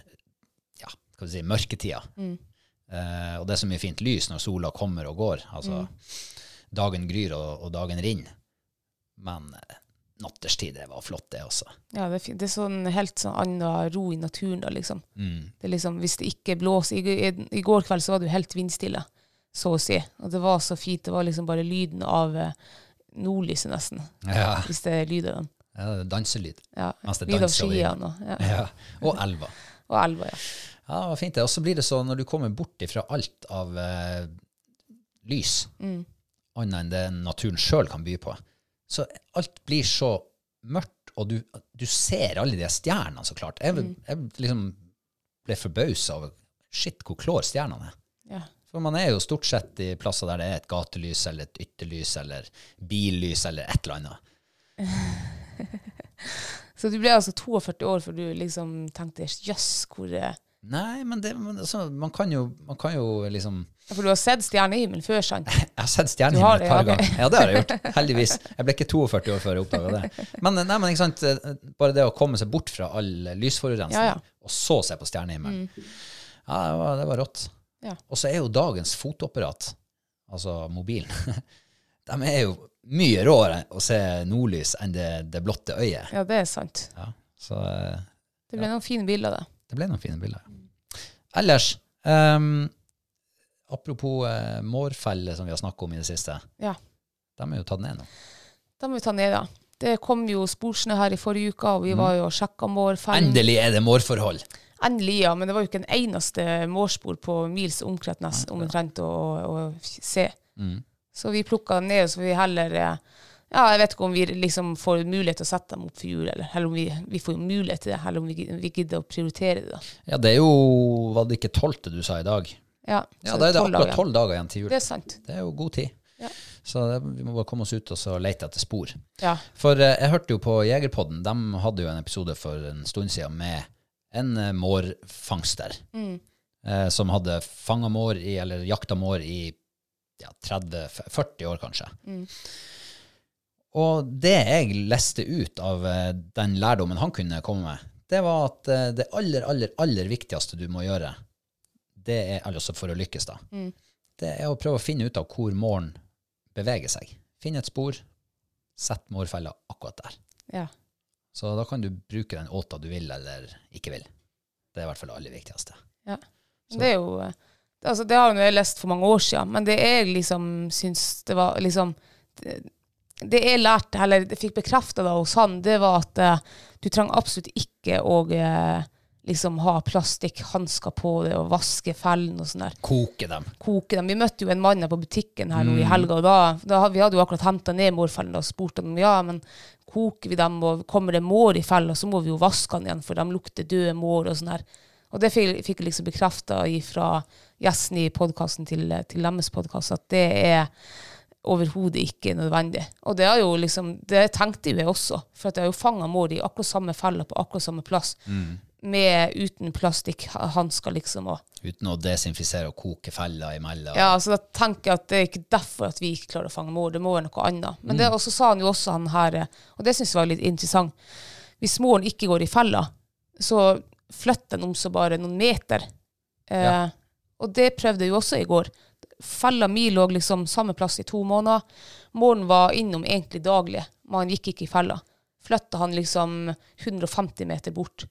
ja, 0.81 0.89
skal 0.89 1.27
vi 1.27 1.33
si, 1.35 1.43
mørketida. 1.45 2.01
Eh, 2.17 3.35
og 3.37 3.45
det 3.45 3.53
er 3.53 3.61
så 3.61 3.69
mye 3.69 3.81
fint 3.81 4.01
lys 4.01 4.31
når 4.31 4.41
sola 4.41 4.73
kommer 4.73 5.11
og 5.11 5.19
går. 5.21 5.45
Altså, 5.53 5.83
dagen 6.73 7.05
gryr 7.09 7.35
og, 7.37 7.67
og 7.67 7.75
dagen 7.77 8.01
rinner. 8.01 8.33
Men 9.21 9.53
natterstid, 10.23 10.73
det 10.79 10.87
var 10.89 11.03
flott, 11.05 11.25
det 11.35 11.43
også. 11.45 11.67
Ja, 11.93 12.07
det 12.09 12.17
er, 12.17 12.23
fint. 12.23 12.39
det 12.41 12.47
er 12.47 12.53
sånn 12.55 12.79
helt 12.95 13.19
sånn 13.21 13.35
annen 13.43 13.91
ro 13.93 14.05
i 14.15 14.17
naturen 14.21 14.63
da, 14.63 14.71
liksom. 14.73 15.01
Mm. 15.19 15.51
Det 15.59 15.67
er 15.69 15.73
liksom, 15.75 15.99
hvis 16.03 16.15
det 16.21 16.29
ikke 16.33 16.55
blåser 16.63 16.97
I, 17.03 17.31
i, 17.51 17.61
går 17.65 17.85
kveld 17.87 18.03
så 18.05 18.15
var 18.15 18.23
det 18.23 18.29
jo 18.31 18.35
helt 18.37 18.55
vindstille, 18.57 19.03
så 19.53 19.75
å 19.75 19.81
si. 19.81 19.99
Og 20.23 20.31
det 20.33 20.41
var 20.41 20.63
så 20.65 20.77
fint. 20.79 21.03
Det 21.05 21.13
var 21.13 21.27
liksom 21.27 21.45
bare 21.49 21.65
lyden 21.67 22.01
av 22.07 22.33
eh, 22.39 22.55
nordlyset, 23.21 23.69
nesten. 23.71 24.01
Ja, 24.25 24.55
Hvis 24.65 24.81
det 24.87 24.93
er 25.03 25.11
lyd 25.11 25.27
av 25.29 25.41
dem. 25.43 25.49
ja 25.77 25.89
det 25.91 25.99
er 26.05 26.11
danselyd. 26.15 26.61
Ja. 26.77 26.91
Lyd 27.27 27.43
av 27.45 27.51
skiene 27.53 28.07
og, 28.09 28.23
ja. 28.31 28.37
Ja. 28.49 28.63
Og 29.05 29.19
elva. 29.21 29.51
og 29.93 29.99
elva, 30.01 30.31
ja. 30.31 30.39
Ja, 30.83 30.97
det 31.03 31.11
var 31.13 31.19
fint. 31.21 31.37
Og 31.39 31.47
så 31.53 31.61
blir 31.63 31.77
det 31.77 31.85
sånn 31.87 32.09
når 32.09 32.23
du 32.23 32.25
kommer 32.27 32.49
bort 32.51 32.81
ifra 32.83 33.05
alt 33.13 33.45
av 33.53 33.77
eh, 33.79 34.25
lys, 35.29 35.67
Mm. 35.79 36.01
annet 36.59 36.79
enn 36.81 36.89
det 36.91 37.03
naturen 37.23 37.57
sjøl 37.57 37.87
kan 37.89 38.03
by 38.05 38.17
på, 38.21 38.33
så 38.93 39.05
alt 39.39 39.59
blir 39.67 39.83
så 39.87 40.13
mørkt, 40.69 41.11
og 41.19 41.27
du, 41.31 41.37
du 41.75 41.85
ser 41.89 42.39
alle 42.41 42.55
de 42.59 42.69
stjernene, 42.71 43.25
så 43.27 43.35
klart. 43.37 43.59
Jeg, 43.61 43.73
Mm. 43.75 43.95
jeg 44.07 44.17
liksom 44.45 44.61
ble 45.45 45.55
forbausa 45.59 46.15
over 46.21 46.31
shit, 46.73 47.01
hvor 47.05 47.17
klår 47.19 47.43
stjernene 47.49 47.89
er. 47.91 47.97
ja. 48.37 48.43
For 48.73 48.81
man 48.81 48.95
er 48.97 49.11
jo 49.11 49.19
stort 49.21 49.45
sett 49.45 49.77
i 49.85 49.91
plasser 50.01 50.25
der 50.31 50.39
det 50.41 50.45
er 50.49 50.55
et 50.57 50.67
gatelys 50.71 51.19
eller 51.29 51.45
et 51.45 51.59
ytterlys 51.61 52.15
eller 52.17 52.47
billys 52.89 53.43
eller 53.45 53.69
et 53.69 53.85
eller 53.85 53.99
annet. 53.99 54.31
Så 56.79 56.89
du 56.89 56.97
ble 56.99 57.11
altså 57.13 57.31
42 57.37 57.85
år 57.87 58.01
før 58.03 58.15
du 58.17 58.23
liksom 58.35 58.71
tenkte 58.95 59.27
jøss, 59.29 59.67
hvor 59.93 60.09
er 60.17 60.33
Nei, 60.63 61.03
men, 61.03 61.19
det, 61.21 61.33
men 61.35 61.57
altså, 61.59 61.89
man, 61.91 62.11
kan 62.15 62.31
jo, 62.31 62.45
man 62.63 62.77
kan 62.79 62.93
jo 62.95 63.25
liksom 63.27 63.65
Ja, 63.89 63.95
For 63.97 64.05
du 64.05 64.07
har 64.07 64.19
sett 64.19 64.45
stjernehimmelen 64.45 65.03
før, 65.03 65.19
sant? 65.25 65.49
Jeg 65.59 65.75
har 65.75 65.89
sett 65.91 66.13
stjernehimmel 66.13 66.63
et 66.63 66.71
par 66.71 66.85
ja, 66.85 66.85
ganger. 66.87 67.17
Ja, 67.19 67.27
det 67.27 67.41
har 67.41 67.51
jeg 67.51 67.57
gjort. 67.57 67.89
Heldigvis. 67.97 68.35
Jeg 68.53 68.67
ble 68.67 68.75
ikke 68.77 68.87
42 68.93 69.33
år 69.33 69.41
før 69.43 69.59
jeg 69.59 69.65
oppdaga 69.65 69.91
det. 69.97 70.27
Men, 70.45 70.61
nei, 70.61 70.77
men 70.77 70.93
ikke 70.93 71.01
sant? 71.01 71.25
bare 71.81 71.95
det 71.97 72.07
å 72.07 72.13
komme 72.15 72.39
seg 72.39 72.51
bort 72.53 72.71
fra 72.71 72.87
all 72.95 73.11
lysforurensning, 73.41 73.99
Ja, 73.99 74.13
ja. 74.13 74.39
og 74.39 74.55
så 74.55 74.79
se 74.87 74.95
på 74.99 75.07
stjernehimmelen, 75.09 75.67
ja, 75.73 76.61
det 76.63 76.79
var, 76.79 76.95
det 77.01 77.09
var 77.11 77.21
rått. 77.25 77.45
Ja. 77.83 77.97
Og 78.07 78.19
så 78.19 78.29
er 78.31 78.39
jo 78.39 78.47
dagens 78.55 78.95
fotoapparat, 78.99 79.73
altså 80.31 80.61
mobilen, 80.71 81.43
de 82.07 82.19
er 82.29 82.45
jo 82.45 82.55
mye 82.95 83.23
råere 83.27 83.63
å 83.71 83.83
se 83.83 83.97
nordlys 84.27 84.77
enn 84.83 84.95
det, 84.95 85.09
det 85.31 85.43
blotte 85.43 85.75
øyet. 85.75 86.11
Ja, 86.15 86.23
det 86.27 86.39
er 86.45 86.47
sant. 86.47 86.87
Ja, 86.95 87.11
så 87.39 87.59
eh, 87.67 87.99
Det 88.51 88.59
ble 88.59 88.71
noen 88.71 88.83
fine 88.83 89.07
bilder 89.07 89.35
av 89.35 89.49
det. 89.73 89.79
ble 89.81 89.89
noen 89.91 90.01
fine 90.01 90.19
bilder. 90.21 90.45
Ellers, 91.41 91.73
um, 92.05 92.69
apropos 93.73 94.23
uh, 94.29 94.61
mårfeller 94.61 95.35
som 95.37 95.47
vi 95.49 95.53
har 95.53 95.59
snakket 95.61 95.87
om 95.87 95.93
i 95.95 95.99
det 96.01 96.07
siste, 96.07 96.37
Ja. 96.61 96.75
de 97.37 97.47
er 97.49 97.57
jo 97.57 97.65
tatt 97.67 97.81
ned 97.81 97.97
nå. 97.97 98.05
Da 98.79 98.89
må 98.89 98.99
vi 98.99 99.05
ta 99.05 99.13
ned, 99.15 99.33
da. 99.33 99.45
Det 99.83 99.97
kom 100.03 100.27
jo 100.29 100.45
sporsnø 100.47 100.95
her 100.95 101.15
i 101.15 101.19
forrige 101.19 101.55
uke, 101.55 101.71
og 101.79 101.87
vi 101.87 101.95
var 101.97 102.15
jo 102.19 102.27
og 102.27 102.35
sjekka 102.35 102.69
mårfellen. 102.71 103.31
Endelig 103.31 103.57
er 103.59 103.73
det 103.73 103.81
mårforhold! 103.83 104.43
Endelig, 104.83 105.21
ja. 105.23 105.33
Men 105.35 105.47
det 105.47 105.55
var 105.55 105.63
jo 105.63 105.69
ikke 105.71 105.81
en 105.81 105.91
eneste 105.95 106.45
mårspor 106.71 107.17
på 107.23 107.35
mils 107.51 107.81
omkrets 107.81 108.45
omtrent 108.51 108.99
å, 108.99 109.09
å 109.47 109.57
se. 109.81 110.27
Mm. 110.59 110.77
Så 111.15 111.31
vi 111.33 111.43
plukka 111.47 111.79
den 111.79 111.87
ned, 111.91 112.09
så 112.11 112.21
vi 112.21 112.33
heller 112.35 112.73
eh, 112.75 112.97
Ja, 113.53 113.67
jeg 113.69 113.83
vet 113.83 113.93
ikke 113.93 114.05
om 114.07 114.15
vi 114.15 114.25
liksom 114.33 114.73
får 114.81 115.03
mulighet 115.05 115.37
til 115.41 115.45
å 115.45 115.51
sette 115.51 115.75
dem 115.75 115.85
opp 115.85 115.95
for 115.99 116.09
jul, 116.09 116.25
eller, 116.25 116.47
eller 116.51 116.69
om 116.71 116.73
vi, 116.73 116.87
vi 117.13 117.19
får 117.21 117.35
mulighet 117.37 117.83
til 117.85 117.93
det, 117.93 117.99
eller 118.09 118.23
om 118.23 118.29
vi, 118.31 118.47
vi 118.63 118.71
gidder 118.73 119.03
å 119.03 119.05
prioritere 119.05 119.61
det, 119.61 119.75
da. 119.75 119.81
Ja, 120.09 120.17
det 120.21 120.31
er 120.33 120.39
jo 120.39 120.47
Var 121.13 121.27
det 121.29 121.37
ikke 121.37 121.51
tolvte 121.53 121.93
du 121.93 121.99
sa 122.05 122.17
i 122.21 122.25
dag? 122.25 122.49
Ja, 122.87 123.03
Ja, 123.23 123.37
da 123.37 123.47
er 123.47 123.53
det 123.55 123.61
akkurat 123.61 123.93
tolv 123.95 124.15
dager 124.15 124.35
igjen 124.35 124.49
til 124.51 124.65
jul. 124.65 124.71
Det 124.73 124.79
er 124.79 124.83
sant. 124.83 125.19
Det 125.27 125.37
er 125.37 125.45
jo 125.45 125.53
god 125.55 125.77
tid. 125.77 125.93
Ja. 126.23 126.31
Så 126.63 126.81
det, 126.89 126.97
vi 127.19 127.23
må 127.27 127.35
bare 127.35 127.47
komme 127.47 127.65
oss 127.67 127.73
ut 127.75 127.93
og 127.93 127.99
så 127.99 128.17
lete 128.21 128.47
etter 128.47 128.61
spor. 128.63 128.91
Ja. 129.21 129.37
For 129.59 129.79
eh, 129.79 129.95
jeg 130.01 130.11
hørte 130.13 130.35
jo 130.35 130.41
på 130.43 130.57
Jegerpodden, 130.67 131.21
de 131.25 131.63
hadde 131.63 131.85
jo 131.85 131.91
en 131.91 132.01
episode 132.01 132.35
for 132.39 132.67
en 132.73 132.83
stund 132.89 133.11
siden 133.13 133.35
med 133.39 133.69
en 134.15 134.33
eh, 134.39 134.51
mårfangster. 134.57 135.75
Eh, 135.93 136.87
som 136.95 137.11
hadde 137.11 137.39
fanga 137.43 137.89
mår 137.91 138.19
i, 138.21 138.37
eller 138.43 138.63
jakta 138.67 138.95
mår 138.99 139.23
i 139.27 139.41
ja, 140.23 140.29
30-40 140.47 141.49
år, 141.51 141.59
kanskje. 141.63 141.89
Og 143.79 144.09
det 144.21 144.35
jeg 144.37 144.83
leste 144.89 145.25
ut 145.25 145.59
av 145.63 145.85
eh, 145.89 146.11
den 146.37 146.57
lærdommen 146.61 146.99
han 147.01 147.13
kunne 147.15 147.41
komme 147.45 147.71
med, 147.73 147.89
det 148.09 148.19
var 148.21 148.45
at 148.51 148.69
eh, 148.69 148.89
det 148.99 149.07
aller, 149.17 149.45
aller, 149.49 149.73
aller 149.81 150.11
viktigste 150.11 150.59
du 150.59 150.67
må 150.69 150.83
gjøre, 150.85 151.13
det 152.03 152.19
er, 152.35 152.43
altså 152.45 152.75
for 152.75 152.91
å 152.91 152.97
lykkes 152.99 153.25
da, 153.29 153.37
det 154.19 154.31
er 154.35 154.51
å 154.51 154.57
prøve 154.59 154.77
å 154.77 154.83
finne 154.83 155.07
ut 155.07 155.17
av 155.17 155.25
hvor 155.31 155.55
målen 155.57 155.93
beveger 156.53 156.91
seg. 156.91 157.15
Finn 157.41 157.55
et 157.57 157.65
spor, 157.69 157.95
sett 158.77 159.05
mårfella 159.13 159.53
akkurat 159.73 160.03
der. 160.03 160.17
ja. 160.59 160.67
Så 161.33 161.55
da 161.57 161.63
kan 161.65 161.81
du 161.81 161.87
bruke 161.89 162.37
den 162.37 162.49
åta 162.53 162.77
du 162.77 162.83
vil 162.91 163.09
eller 163.09 163.47
ikke 163.73 163.89
vil. 163.95 164.03
Det 164.69 164.81
er 164.81 164.85
i 164.85 164.89
hvert 164.91 164.99
fall 164.99 165.09
det 165.09 165.15
aller 165.17 165.33
viktigste. 165.33 165.73
Ja. 166.05 166.19
Det 166.69 166.91
er 166.91 166.93
jo 166.99 167.15
eh, 167.25 167.33
altså 167.89 168.05
Det 168.05 168.19
har 168.19 168.37
jeg 168.37 168.53
lest 168.53 168.77
for 168.81 168.91
mange 168.91 169.09
år 169.09 169.23
siden, 169.25 169.49
men 169.55 169.65
det 169.65 169.79
jeg 169.79 170.11
liksom 170.11 170.45
syns 170.69 171.23
det 171.25 171.37
var 171.39 171.57
liksom 171.57 171.95
Det, 173.21 173.39
jeg 173.39 173.61
lærte, 173.61 173.99
eller 174.03 174.25
jeg 174.25 174.39
fikk 174.39 174.55
bekrefta 174.57 175.05
hos 175.05 175.35
han, 175.39 175.59
det 175.63 175.77
var 175.83 176.01
at 176.01 176.19
uh, 176.23 176.57
du 176.81 176.89
trenger 176.89 177.15
absolutt 177.19 177.51
ikke 177.53 177.99
å 178.01 178.23
uh, 178.31 178.81
liksom 179.27 179.59
ha 179.63 179.77
plastikkhansker 179.85 180.91
på 180.97 181.11
det 181.27 181.35
og 181.37 181.51
vaske 181.53 181.93
fellene 181.95 182.43
og 182.43 182.49
sånn 182.49 182.65
der. 182.65 182.73
Koke 182.83 183.29
dem. 183.31 183.45
Koke 183.61 183.95
dem. 183.95 184.09
Vi 184.11 184.17
møtte 184.19 184.43
jo 184.43 184.51
en 184.51 184.63
mann 184.63 184.83
her 184.83 184.91
på 184.91 184.99
butikken 184.99 185.53
her 185.55 185.63
nå 185.67 185.77
i 185.79 185.87
helga, 185.87 186.17
og 186.17 186.25
da, 186.25 186.37
da 186.59 186.81
vi 186.91 187.03
hadde 187.03 187.15
jo 187.17 187.23
akkurat 187.23 187.45
henta 187.47 187.75
ned 187.75 187.95
mårfellen 187.95 188.35
og 188.35 188.43
spurt 188.47 188.81
om 188.83 188.97
ja, 188.99 189.15
men 189.23 189.39
koker 189.93 190.33
vi 190.33 190.39
dem, 190.39 190.57
og 190.65 190.83
kommer 190.89 191.15
det 191.15 191.23
mår 191.23 191.61
i 191.61 191.63
fella, 191.63 191.95
så 191.95 192.09
må 192.09 192.23
vi 192.25 192.33
jo 192.33 192.41
vaske 192.41 192.79
den 192.79 192.89
igjen, 192.89 193.05
for 193.05 193.19
de 193.19 193.27
lukter 193.29 193.67
døde 193.69 193.95
mår 193.95 194.31
og 194.31 194.39
sånn 194.41 194.53
her. 194.55 194.67
Og 195.13 195.21
det 195.21 195.29
fikk, 195.29 195.59
fikk 195.61 195.83
jeg 195.83 195.87
liksom 195.91 196.07
bekrefta 196.09 196.63
fra 196.83 197.07
gjesten 197.61 197.99
i 198.01 198.09
podkasten 198.11 198.67
til, 198.67 198.87
til 199.07 199.23
deres 199.23 199.51
podkast, 199.53 199.93
at 199.93 200.07
det 200.11 200.25
er 200.41 200.71
overhodet 201.43 201.99
ikke 201.99 202.33
nødvendig. 202.37 202.85
Og 203.03 203.17
det 203.19 203.25
er 203.27 203.41
jo 203.41 203.55
liksom, 203.59 203.97
det 204.07 204.29
tenkte 204.35 204.71
jeg 204.71 204.87
også, 204.87 205.21
for 205.35 205.49
at 205.49 205.57
jeg 205.59 205.65
har 205.65 205.71
jo 205.71 205.75
fanga 205.75 206.07
mor 206.07 206.31
i 206.31 206.39
akkurat 206.39 206.69
samme 206.69 206.93
felle 206.95 207.25
på 207.27 207.35
akkurat 207.41 207.63
samme 207.65 207.83
plass, 207.83 208.15
med 208.83 209.31
uten 209.39 209.71
plastikkhansker, 209.71 210.91
liksom. 210.91 211.27
og 211.31 211.39
Uten 211.63 211.87
å 211.87 211.95
desinfisere 211.95 212.67
og 212.67 212.75
koke 212.75 213.11
feller 213.15 213.55
imellom. 213.55 213.95
ja, 213.95 214.09
så 214.19 214.33
da 214.33 214.37
tenker 214.37 214.91
jeg 214.91 214.99
at 214.99 215.05
det 215.07 215.17
er 215.21 215.27
ikke 215.29 215.43
derfor 215.55 215.87
at 215.93 216.01
vi 216.03 216.09
ikke 216.17 216.33
klarer 216.33 216.49
å 216.51 216.55
fange 216.55 216.73
mor, 216.75 216.91
det 216.91 216.99
må 216.99 217.13
være 217.15 217.29
noe 217.29 217.45
annet. 217.47 217.79
Men 217.83 217.97
det, 217.97 218.09
og 218.11 218.19
så 218.19 218.31
sa 218.35 218.49
han 218.51 218.59
jo 218.59 218.67
også 218.73 218.91
han 218.97 219.07
her, 219.13 219.37
og 219.77 219.85
det 219.87 219.95
synes 219.95 220.11
jeg 220.13 220.19
var 220.19 220.27
litt 220.33 220.43
interessant, 220.43 220.91
hvis 221.63 221.77
moren 221.79 222.03
ikke 222.03 222.27
går 222.27 222.43
i 222.43 222.49
fella, 222.51 222.81
så 223.39 223.79
flytter 224.11 224.57
den 224.59 224.67
om 224.67 224.75
så 224.75 224.91
bare 224.91 225.17
noen 225.17 225.37
meter. 225.39 225.87
Eh, 226.51 226.63
Ja. 226.67 226.89
Og 227.43 227.51
det 227.51 227.73
prøvde 227.75 228.03
jeg 228.05 228.11
jo 228.11 228.19
også 228.19 228.37
i 228.39 228.45
går. 228.47 228.67
Fella 229.23 229.67
mi 229.71 229.89
lå 229.91 230.07
liksom 230.11 230.47
samme 230.47 230.73
plass 230.73 230.99
i 230.99 231.03
to 231.07 231.23
måneder. 231.23 231.61
Måren 232.19 232.47
var 232.47 232.71
innom 232.71 233.05
egentlig 233.05 233.43
daglig, 233.43 233.83
men 234.03 234.23
han 234.23 234.33
gikk 234.33 234.51
ikke 234.51 234.65
i 234.67 234.71
fella. 234.71 234.99
Flytta 235.43 235.79
han 235.79 235.95
liksom 235.95 236.53
150 236.83 237.47
meter 237.47 237.71
bort, 237.71 238.05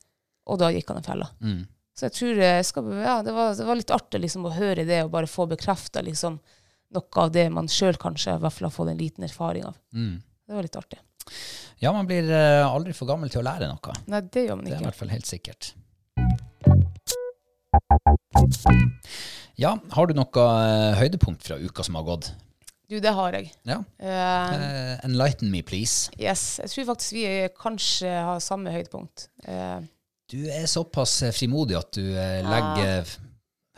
og 0.49 0.59
da 0.61 0.71
gikk 0.73 0.89
han 0.89 1.01
i 1.01 1.07
fella. 1.07 1.29
Mm. 1.41 1.63
Så 1.93 2.09
jeg 2.09 2.17
tror 2.17 2.41
jeg 2.41 2.65
skal, 2.65 2.89
ja, 3.05 3.19
det, 3.23 3.33
var, 3.37 3.53
det 3.57 3.69
var 3.69 3.77
litt 3.77 3.93
artig 3.93 4.23
liksom, 4.25 4.49
å 4.49 4.55
høre 4.57 4.87
det 4.89 5.03
og 5.05 5.13
bare 5.13 5.29
få 5.29 5.47
bekrefta 5.51 6.01
liksom, 6.05 6.39
noe 6.97 7.21
av 7.25 7.33
det 7.33 7.47
man 7.53 7.69
sjøl 7.69 7.97
kanskje 8.01 8.37
i 8.37 8.43
hvert 8.43 8.57
fall 8.57 8.69
har 8.71 8.75
fått 8.75 8.93
en 8.95 9.01
liten 9.01 9.29
erfaring 9.29 9.69
av. 9.69 9.77
Mm. 9.93 10.17
Det 10.49 10.57
var 10.57 10.65
litt 10.65 10.81
artig. 10.81 11.01
Ja, 11.79 11.93
man 11.93 12.09
blir 12.09 12.25
eh, 12.33 12.65
aldri 12.65 12.97
for 12.97 13.09
gammel 13.11 13.31
til 13.33 13.43
å 13.43 13.47
lære 13.47 13.69
noe. 13.69 14.01
Nei, 14.09 14.21
det 14.33 14.47
gjør 14.49 14.59
man 14.59 14.67
ikke. 14.67 14.73
Det 14.73 14.81
er 14.81 14.85
i 14.85 14.89
hvert 14.89 15.01
fall 15.03 15.13
helt 15.13 15.29
sikkert. 15.29 15.73
Ja, 19.61 19.77
har 19.93 20.09
du 20.09 20.15
noe 20.17 20.47
eh, 20.47 20.97
høydepunkt 21.01 21.45
fra 21.45 21.59
uka 21.61 21.85
som 21.87 21.99
har 21.99 22.07
gått? 22.07 22.31
Du, 22.89 22.99
det 23.01 23.13
har 23.17 23.37
jeg. 23.37 23.51
Ja. 23.69 23.79
Eh, 23.99 24.95
enlighten 25.07 25.51
me, 25.53 25.63
please. 25.65 26.13
yes. 26.21 26.59
Jeg 26.61 26.73
tror 26.73 26.89
faktisk 26.93 27.17
vi 27.17 27.27
kanskje 27.57 28.11
har 28.13 28.41
samme 28.45 28.73
høydepunkt. 28.75 29.29
Uh, 29.49 29.81
Du 30.33 30.41
er 30.49 30.67
såpass 30.69 31.19
frimodig 31.37 31.77
at 31.77 31.93
du 31.97 32.03
legger 32.03 33.03
uh, 33.05 33.17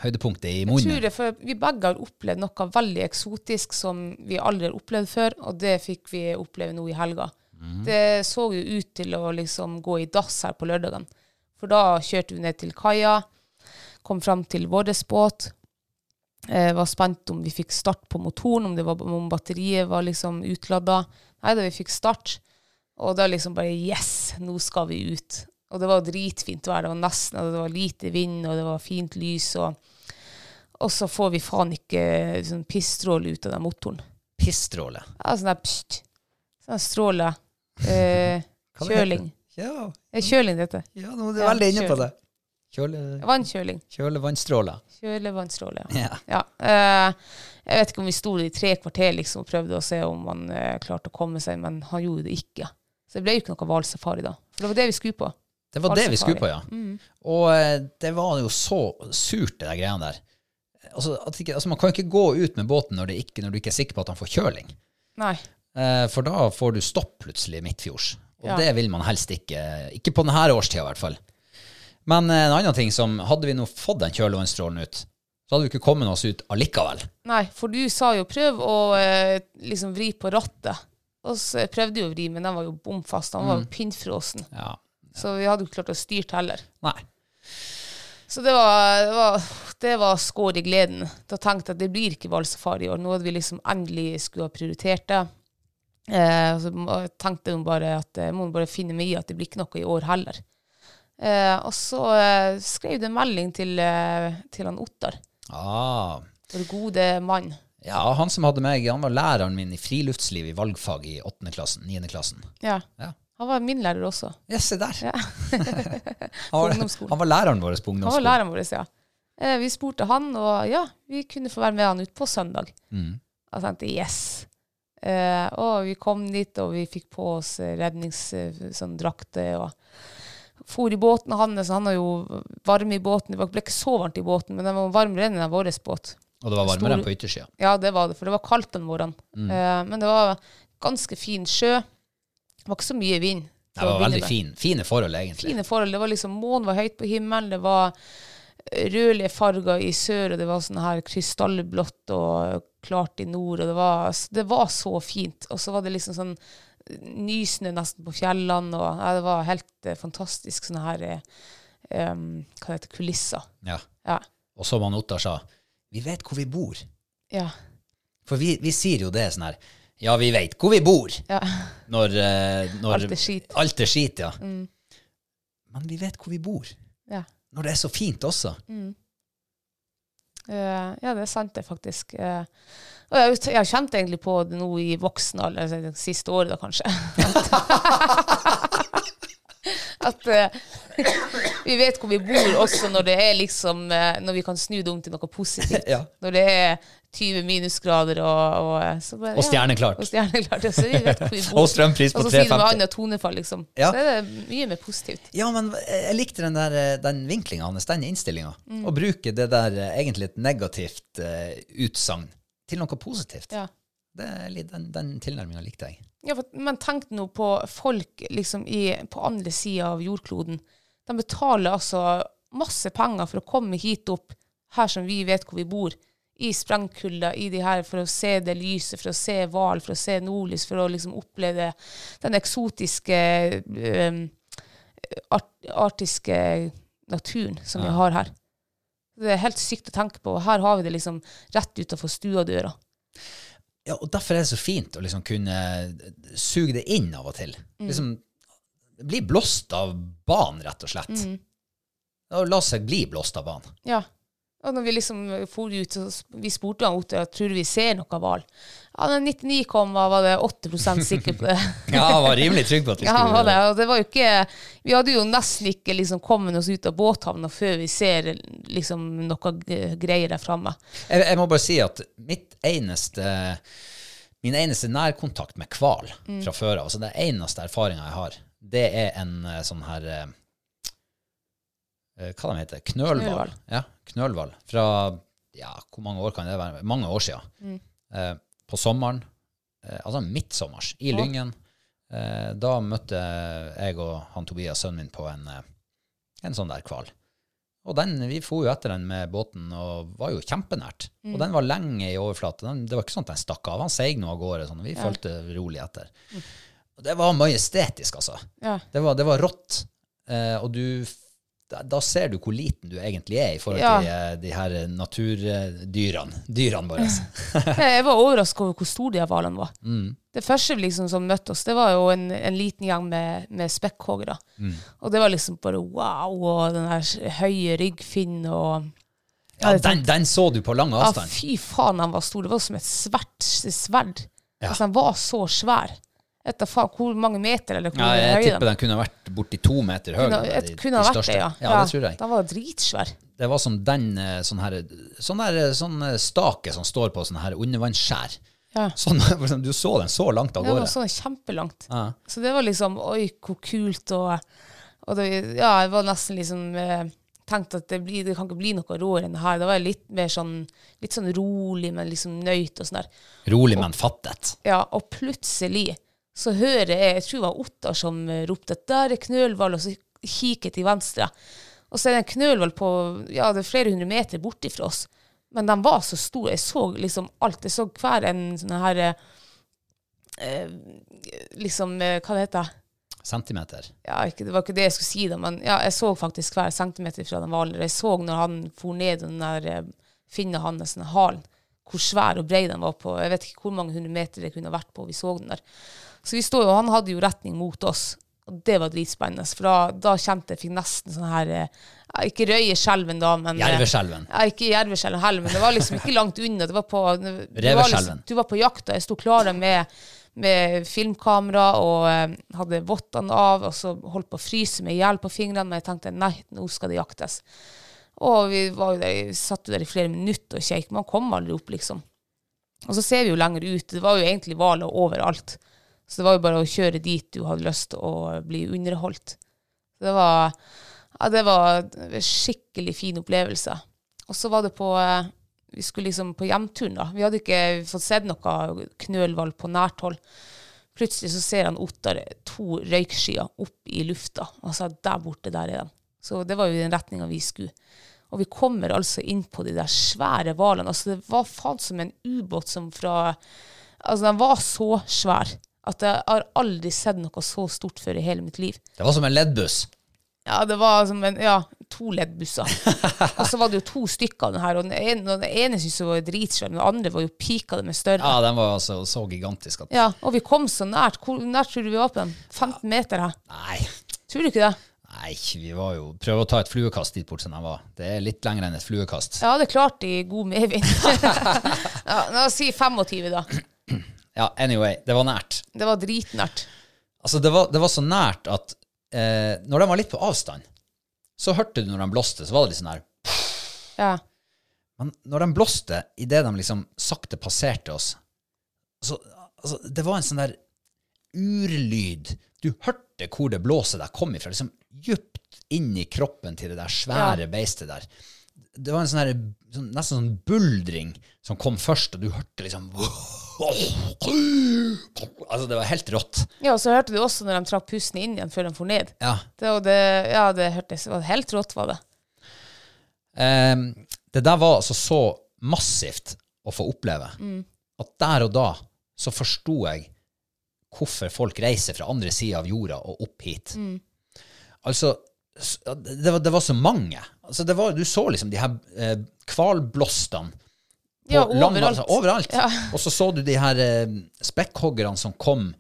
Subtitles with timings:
[0.03, 0.83] høydepunktet i munnen.
[0.83, 4.77] jeg tror det, for Vi begge har opplevd noe veldig eksotisk som vi aldri har
[4.77, 7.31] opplevd før, og det fikk vi oppleve nå i helga.
[7.85, 11.07] Det så jo ut til å liksom gå i dass her på lørdagen.
[11.57, 13.23] For da kjørte vi ned til kaia,
[14.05, 15.53] kom fram til vår båt.
[16.49, 20.05] Eh, var spent om vi fikk start på motoren, om, det var, om batteriet var
[20.05, 21.05] liksom utladda.
[21.45, 22.39] Nei da, vi fikk start.
[23.01, 25.45] Og da liksom bare Yes, nå skal vi ut.
[25.75, 26.85] Og det var dritfint vær.
[26.85, 29.49] Det var nesten, og det var lite vind, og det var fint lys.
[29.59, 29.75] Og,
[30.85, 32.05] og så får vi faen ikke
[32.47, 34.03] sånn pissstråle ut av den motoren.
[34.39, 35.01] Pissstråle.
[35.19, 36.03] Ja, sånn der pst.
[36.69, 37.33] Sånn stråle.
[37.89, 38.45] Eh,
[38.85, 39.33] kjøling.
[39.59, 40.81] Ja, Er kjøling dette?
[40.99, 42.09] ja nå er du veldig inne på det.
[42.75, 43.79] Kjøle, Vannkjøling.
[43.95, 44.81] kjølevannstråler.
[44.99, 46.09] Kjølevannstråle, ja.
[46.09, 46.17] Ja.
[46.33, 46.41] ja.
[46.59, 50.01] Uh, jeg vet ikke om vi sto i tre kvarter liksom, og prøvde å se
[50.03, 52.69] om han uh, klarte å komme seg, men han gjorde det ikke.
[53.07, 54.35] Så det ble jo ikke noe hvalsafari da.
[54.57, 55.31] For det var det vi skulle på.
[55.75, 56.61] Det var det vi skulle på, ja.
[56.71, 56.99] Mm.
[57.31, 60.23] Og uh, det var jo så surt, det der greiene der.
[60.95, 63.55] Altså, ikke, altså, man kan jo ikke gå ut med båten når, det ikke, når
[63.55, 64.75] du ikke er sikker på at han får kjøling.
[65.23, 65.37] Nei.
[65.75, 68.15] Eh, for da får du stopp plutselig midtfjords.
[68.45, 68.57] Og Ja.
[68.61, 69.91] det vil man helst ikke.
[69.97, 71.17] Ikke på denne årstida, i hvert fall.
[72.11, 75.05] Men eh, en annen ting som Hadde vi nå fått den kjølevannstrålen ut,
[75.45, 77.05] så hadde vi ikke kommet oss ut allikevel.
[77.29, 80.87] Nei, for du sa jo prøv å eh, liksom vri på rattet.
[81.25, 83.33] Og så prøvde jo å vri, men den var jo bom fast.
[83.33, 84.45] Den var jo pinnfrosen.
[84.53, 84.75] Ja.
[85.17, 86.61] Så vi hadde jo ikke klart å styrt heller.
[86.85, 86.97] Nei.
[88.29, 89.47] Så det var, det var,
[89.85, 91.05] det var skår i gleden.
[91.31, 93.01] Da tenkte jeg at det blir ikke hvalsafari i år.
[93.01, 95.23] Nå hadde vi liksom endelig skulle ha prioritert det.
[96.11, 96.73] Eh, så
[97.21, 99.81] tenkte hun bare at jeg må bare finne meg i at det blir ikke noe
[99.81, 100.40] i år heller.
[101.22, 105.14] Eh, og så eh, skrev det en melding til, eh, til han Ottar,
[105.53, 106.20] Ah.
[106.53, 107.53] vår gode mann.
[107.85, 111.50] Ja, han som hadde meg, han var læreren min i friluftsliv i valgfag i 8.
[111.53, 112.09] klassen, 9.
[112.09, 112.42] klassen.
[112.64, 112.81] Ja.
[112.98, 113.12] Ja.
[113.38, 114.31] Han var min lærer også.
[114.48, 114.94] Ja, se der.
[115.03, 115.12] Ja.
[116.50, 117.11] Han var, ungdomsskolen.
[117.11, 118.85] han var læreren vår på Han var læreren vår, ja.
[119.40, 122.70] Eh, vi spurte han, og ja, vi kunne få være med han ut på søndag.
[122.94, 123.16] Mm.
[123.53, 124.18] Jeg tenkte yes.
[125.03, 129.72] Eh, og vi kom dit, og vi fikk på oss redningsdrakter sånn, og
[130.67, 131.71] for i båten hans.
[131.73, 132.09] Han har jo
[132.67, 133.37] varme i båten.
[133.37, 136.14] Det ble ikke så varmt i båten, men den var varmere enn vår båt.
[136.45, 137.49] Og det var varmere enn på yttersida.
[137.61, 139.17] Ja, det var det, for det var kaldt den morgenen.
[139.37, 140.37] Eh, men det var
[140.85, 141.79] ganske fin sjø.
[142.61, 143.49] Det var ikke så mye vind.
[143.75, 145.51] Det var veldig fin, fine forhold, egentlig.
[145.51, 145.93] Fine forhold.
[145.93, 147.51] Det var liksom, Månen var høyt på himmelen.
[147.51, 147.97] Det var
[148.73, 153.61] rødlige farger i sør, og det var sånn her krystallblått og klart i nord.
[153.64, 155.49] og Det var, det var så fint.
[155.51, 156.37] Og så var det liksom sånn
[157.01, 158.77] nysnø nesten på fjellene.
[158.79, 161.23] og ja, Det var helt eh, fantastisk sånne her eh,
[161.90, 162.27] em,
[162.61, 163.44] Hva heter kulisser.
[163.66, 163.79] Ja.
[164.05, 164.18] Ja.
[164.59, 165.38] Og som han Ottar sa,
[165.94, 166.79] vi vet hvor vi bor.
[167.33, 167.49] Ja.
[168.29, 169.59] For vi, vi sier jo det sånn her,
[170.03, 171.40] ja, vi vet hvor vi bor, ja.
[171.92, 173.49] når, eh, når Alt er skit.
[173.49, 173.59] Mm.
[173.62, 174.31] Alt er skit, ja.
[175.75, 176.68] Men vi vet hvor vi bor,
[177.11, 177.23] ja.
[177.55, 178.55] når det er så fint også.
[180.49, 182.14] Eh, ja, det er sant, det, faktisk.
[182.18, 182.44] Eh,
[183.14, 186.35] og jeg, jeg har kjent egentlig på det nå i voksen alder, altså det siste
[186.35, 186.85] året, da kanskje.
[190.05, 190.48] At uh,
[191.64, 194.77] vi vet hvor vi bor, også når det er liksom uh, Når vi kan snu
[194.83, 195.87] det om til noe positivt.
[195.94, 196.03] Ja.
[196.20, 196.77] Når det er
[197.14, 200.00] 20 minusgrader og, og, eh, så bare, Og stjerneklart.
[200.03, 200.64] Og stjerneklart.
[200.66, 201.59] altså, vi vet hvor vi bor.
[201.62, 202.27] Og strømpris på 3,50.
[202.27, 202.74] Og så sier du med 350.
[202.74, 203.66] annet tonefall, liksom.
[203.79, 203.90] Ja.
[203.94, 205.29] Så er det mye mer positivt.
[205.37, 208.50] Ja, men jeg likte den, der, den vinklinga hans, den innstillinga.
[208.66, 208.83] Mm.
[208.90, 211.55] Å bruke det der egentlig et negativt uh,
[211.87, 212.27] utsagn
[212.68, 213.53] til noe positivt.
[213.55, 213.66] Ja.
[214.14, 215.98] Det, er den den tilnærminga likte jeg.
[216.24, 220.61] Ja, for, men tenk nå på folk liksom i, på andre sida av jordkloden.
[221.05, 222.22] De betaler altså
[222.55, 224.33] masse penger for å komme hit opp,
[224.79, 225.96] her som vi vet hvor vi bor.
[226.35, 229.94] I sprengkulda, i de her, for å se det lyset, for å se hval, for
[229.94, 231.68] å se nordlys, for å liksom oppleve
[232.24, 233.18] den eksotiske
[233.62, 234.24] um,
[235.37, 236.38] art, artiske
[237.12, 238.33] naturen som vi har her.
[239.20, 240.37] Det er helt sykt å tenke på.
[240.42, 241.20] Her har vi det liksom
[241.55, 242.72] rett utafor stuedøra.
[243.85, 245.57] Ja, og derfor er det så fint å liksom kunne
[246.40, 247.53] suge det inn av og til.
[247.79, 247.88] Mm.
[247.90, 248.12] Liksom
[249.05, 249.92] bli blåst av
[250.27, 251.12] banen, rett og slett.
[251.12, 251.37] Mm.
[252.35, 253.77] Og la seg bli blåst av banen.
[253.87, 254.00] Ja.
[254.64, 256.07] Og når vi liksom for ut, så
[256.40, 258.44] vi spurte han Otto tror vi ser noe hval.
[258.94, 261.57] Ja, er 99, var det 8% sikker på det.
[261.96, 263.57] Ja, han var rimelig trygg på at vi ja, han skulle var det.
[263.70, 264.29] Og det var jo ikke
[264.87, 268.31] Vi hadde jo nesten ikke liksom kommet oss ut av båthavna før vi ser
[268.70, 269.55] liksom noe
[270.00, 270.77] greier der framme.
[271.09, 273.35] jeg, jeg må bare si at mitt eneste
[274.44, 276.42] min eneste nærkontakt med hval Mm.
[276.44, 280.05] fra før av, altså den eneste erfaringa jeg har, det er en eh, sånn her
[280.05, 280.33] eh, eh,
[282.14, 282.83] Hva de heter.
[282.92, 283.50] Knølhval.
[283.70, 283.81] Ja,
[284.12, 284.53] knølhval.
[284.70, 284.85] Fra
[285.55, 286.83] ja, hvor mange år kan det være?
[286.87, 287.81] Mange år siden.
[288.14, 288.33] Eh,
[288.70, 289.20] på sommeren,
[289.85, 291.53] eh, altså midtsommers, i Lyngen.
[292.14, 295.62] Eh, da møtte jeg og han Tobias, sønnen min, på en, eh,
[296.46, 297.11] en sånn der hval.
[297.85, 301.11] Og den, vi for jo etter den med båten og var jo kjempenært.
[301.29, 302.64] Og den var lenge i overflate.
[302.64, 303.83] Den, det var ikke sånn at den stakk av.
[303.85, 304.68] Han seig nå av gårde.
[304.70, 306.09] Sånn, vi fulgte rolig etter.
[306.96, 308.38] Og det var majestetisk, altså.
[308.64, 308.79] Ja.
[308.88, 309.83] Det var, det var rått.
[310.33, 311.05] Eh, og du
[311.83, 313.95] da, ser du hvor liten du egentlig er i forhold Ja.
[314.01, 316.43] til eh, de her naturdyrene.
[316.47, 317.07] Dyrene våre.
[317.79, 319.73] Jeg var overraska over hvor store de hvalene var.
[319.83, 320.13] Mm.
[320.35, 323.47] Det første vi liksom som møtte oss, det var jo en, en liten gjeng med,
[323.55, 324.37] med spekkhoggere.
[324.59, 324.75] Mm.
[325.01, 328.91] Og det var liksom bare wow, og den der høye ryggfinnen og
[329.63, 331.31] Ja, den, den så du på lang avstand.
[331.31, 332.43] Ja, fy faen, han var stor.
[332.43, 334.25] Det var som et svært sverd.
[334.59, 334.73] Ja.
[334.73, 335.93] Altså, han var så svær.
[336.45, 339.59] Vet da hvor mange meter eller hvor Ja, jeg jeg tipper den kunne vært borti
[339.65, 340.25] to meter høy.
[340.27, 341.47] Kunne, de- et, de kunne ha vært det, ja.
[341.65, 342.19] Ja, det tror jeg.
[342.21, 343.13] Den var dritsvær.
[343.41, 344.77] Det var som den eh, sånn her,
[345.25, 348.37] sånn der, eh, sånn eh, stake som står på sånn her undervannsskjær.
[348.77, 348.91] Ja.
[348.99, 349.23] Sånn,
[349.65, 351.89] du så den så langt av Det var sånn kjempelangt.
[351.89, 352.11] Ja.
[352.29, 354.13] Så det var liksom Oi, hvor kult.
[354.13, 354.37] Og,
[355.09, 358.57] og det, ja, jeg var nesten liksom tenkt Tenkte at det, blir, det kan ikke
[358.57, 359.59] bli noe råere enn det her.
[359.61, 360.63] Da var jeg litt mer sånn
[361.05, 363.11] litt sånn rolig, men liksom nøyt og sånn der.
[363.53, 364.55] Rolig, men fattet.
[364.65, 365.91] Ja, og plutselig
[366.35, 369.77] så hører jeg Jeg tror det var Ottar som eh, ropte at der er knølhval,
[369.77, 369.94] og så
[370.25, 371.29] kikker jeg til venstre.
[371.94, 372.88] Og så er det en knølhval på
[373.31, 375.05] ja, det er flere hundre meter borti fra oss.
[375.55, 376.51] Men de var så store.
[376.57, 377.62] Jeg så liksom alt.
[377.62, 379.29] Jeg så hver en sånn her eh,
[380.42, 380.73] eh,
[381.61, 382.73] Liksom, eh, hva det heter
[383.25, 383.87] Centimeter.
[384.05, 386.59] ja, ikke, Det var ikke det jeg skulle si, da, men ja, jeg så faktisk
[386.59, 387.79] hver centimeter fra den hvalen.
[387.81, 389.87] Jeg så når han for ned den der eh,
[390.29, 391.40] finna hans den halen,
[391.88, 393.14] hvor svær og brei den var på.
[393.20, 395.07] Jeg vet ikke hvor mange hundre meter det kunne vært på.
[395.09, 395.62] Vi så den der.
[396.25, 398.15] Så vi står jo, Han hadde jo retning mot oss,
[398.49, 399.45] og det var dritspennende.
[399.57, 399.77] For da,
[400.11, 401.85] da kjente jeg fikk nesten sånn her eh,
[402.29, 404.27] Ikke røyeskjelven, da, men eh, Jerveskjelven.
[404.31, 406.69] ja, ikke jerveskjelven heller, men det var liksom ikke langt unna.
[406.69, 407.95] Det var på, det, Reveskjelven.
[407.95, 409.95] liksom, du var på jakt, og jeg sto klar med,
[410.45, 415.03] med filmkamera og eh, hadde vottene av, og så holdt på å fryse meg i
[415.03, 417.41] hjel på fingrene, men jeg tenkte nei, nå skal det jaktes.
[418.25, 421.33] Og vi var jo der, satt jo der i flere minutter og kjekk, man kom
[421.35, 422.01] aldri opp, liksom.
[422.85, 425.57] Og så ser vi jo lenger ut, det var jo egentlig hvaler overalt.
[426.07, 429.37] Så det var jo bare å kjøre dit du hadde lyst til å bli underholdt.
[430.03, 430.53] Det var,
[431.19, 431.87] ja, det var
[432.21, 433.77] skikkelig fin opplevelse.
[434.29, 434.90] Og så var det på
[435.75, 437.09] Vi skulle liksom på hjemturen, da.
[437.11, 440.21] Vi hadde ikke fått sett noe knølhval på nært hold.
[440.95, 445.73] Plutselig så ser han Ottar to røykskyer opp i lufta, og sa der borte, der
[445.73, 445.95] er de.
[446.23, 447.75] Så det var jo den retninga vi skulle.
[448.31, 450.95] Og vi kommer altså inn på de der svære hvalene.
[450.95, 453.35] Altså, det var faen som en ubåt som fra
[454.05, 455.49] Altså, den var så svær
[455.90, 458.79] at jeg har aldri sett noe så stort før i hele mitt liv.
[458.97, 459.85] Det var som en leddbuss.
[460.44, 462.68] Ja, det var som en, ja, to leddbusser.
[463.40, 465.49] og så var det jo to stykker av den her, og den ene, og den
[465.49, 468.20] ene syntes jeg var dritsvær, den andre var jo pika det med større.
[468.20, 471.16] Ja, den var altså så gigantisk at Ja, og vi kom så nært.
[471.25, 472.35] Hvor nært tror du vi var på den?
[472.53, 473.38] 15 meter her.
[473.55, 473.79] Nei.
[474.29, 474.75] Tror du ikke det?
[475.14, 477.85] Nei, vi var jo Prøv å ta et fluekast dit bort som den var.
[477.97, 479.40] Det er litt lenger enn et fluekast.
[479.44, 480.85] Ja, det klarte i god medvind.
[482.11, 483.44] ja, la oss si 25, da.
[484.35, 485.61] Ja, anyway, det var nært.
[485.73, 486.64] Det var dritnært.
[487.25, 488.75] Altså, det var, det var så nært at
[489.14, 490.64] eh, når de var litt på avstand,
[491.38, 493.05] så hørte du når de blåste, så var det litt sånn her
[493.99, 494.12] Ja.
[495.01, 498.12] Men når de blåste idet de liksom sakte passerte oss,
[499.05, 499.18] så
[499.62, 500.55] altså, Det var en sånn der
[501.35, 502.31] urlyd.
[502.62, 504.53] Du hørte hvor det blåset der kom ifra.
[504.53, 504.70] Liksom
[505.05, 508.07] djupt inn i kroppen til det der svære beistet der.
[508.75, 509.33] Det var en sånn her,
[509.75, 511.11] sånn, nesten sånn buldring
[511.45, 512.91] som kom først, og du hørte liksom
[513.55, 516.41] Altså, det var helt rått.
[516.59, 518.91] ja, og så hørte du også når de trakk pusten inn igjen før de for
[518.91, 519.13] ned.
[519.23, 519.37] Ja.
[519.61, 519.99] Det, det,
[520.33, 521.99] ja, det hørtes helt rått, var det.
[523.39, 523.85] Um,
[524.35, 525.21] det der var altså så
[525.63, 526.35] massivt
[526.67, 527.29] å få oppleve
[528.03, 528.69] at der og da
[529.19, 530.09] så forsto jeg
[530.95, 533.75] hvorfor folk reiser fra andre sida av jorda og opp hit.
[534.87, 535.15] Altså,
[535.55, 537.23] det var, det var så mange.
[537.49, 539.17] Altså, det var, du så liksom de her eh,
[539.55, 540.53] hvalblåstene
[541.33, 541.87] Ja, lang- overalt.
[541.99, 542.53] altså, overalt.
[542.53, 542.67] Ja.
[542.93, 545.71] Og så så du de her eh, spekkhoggerne som kom.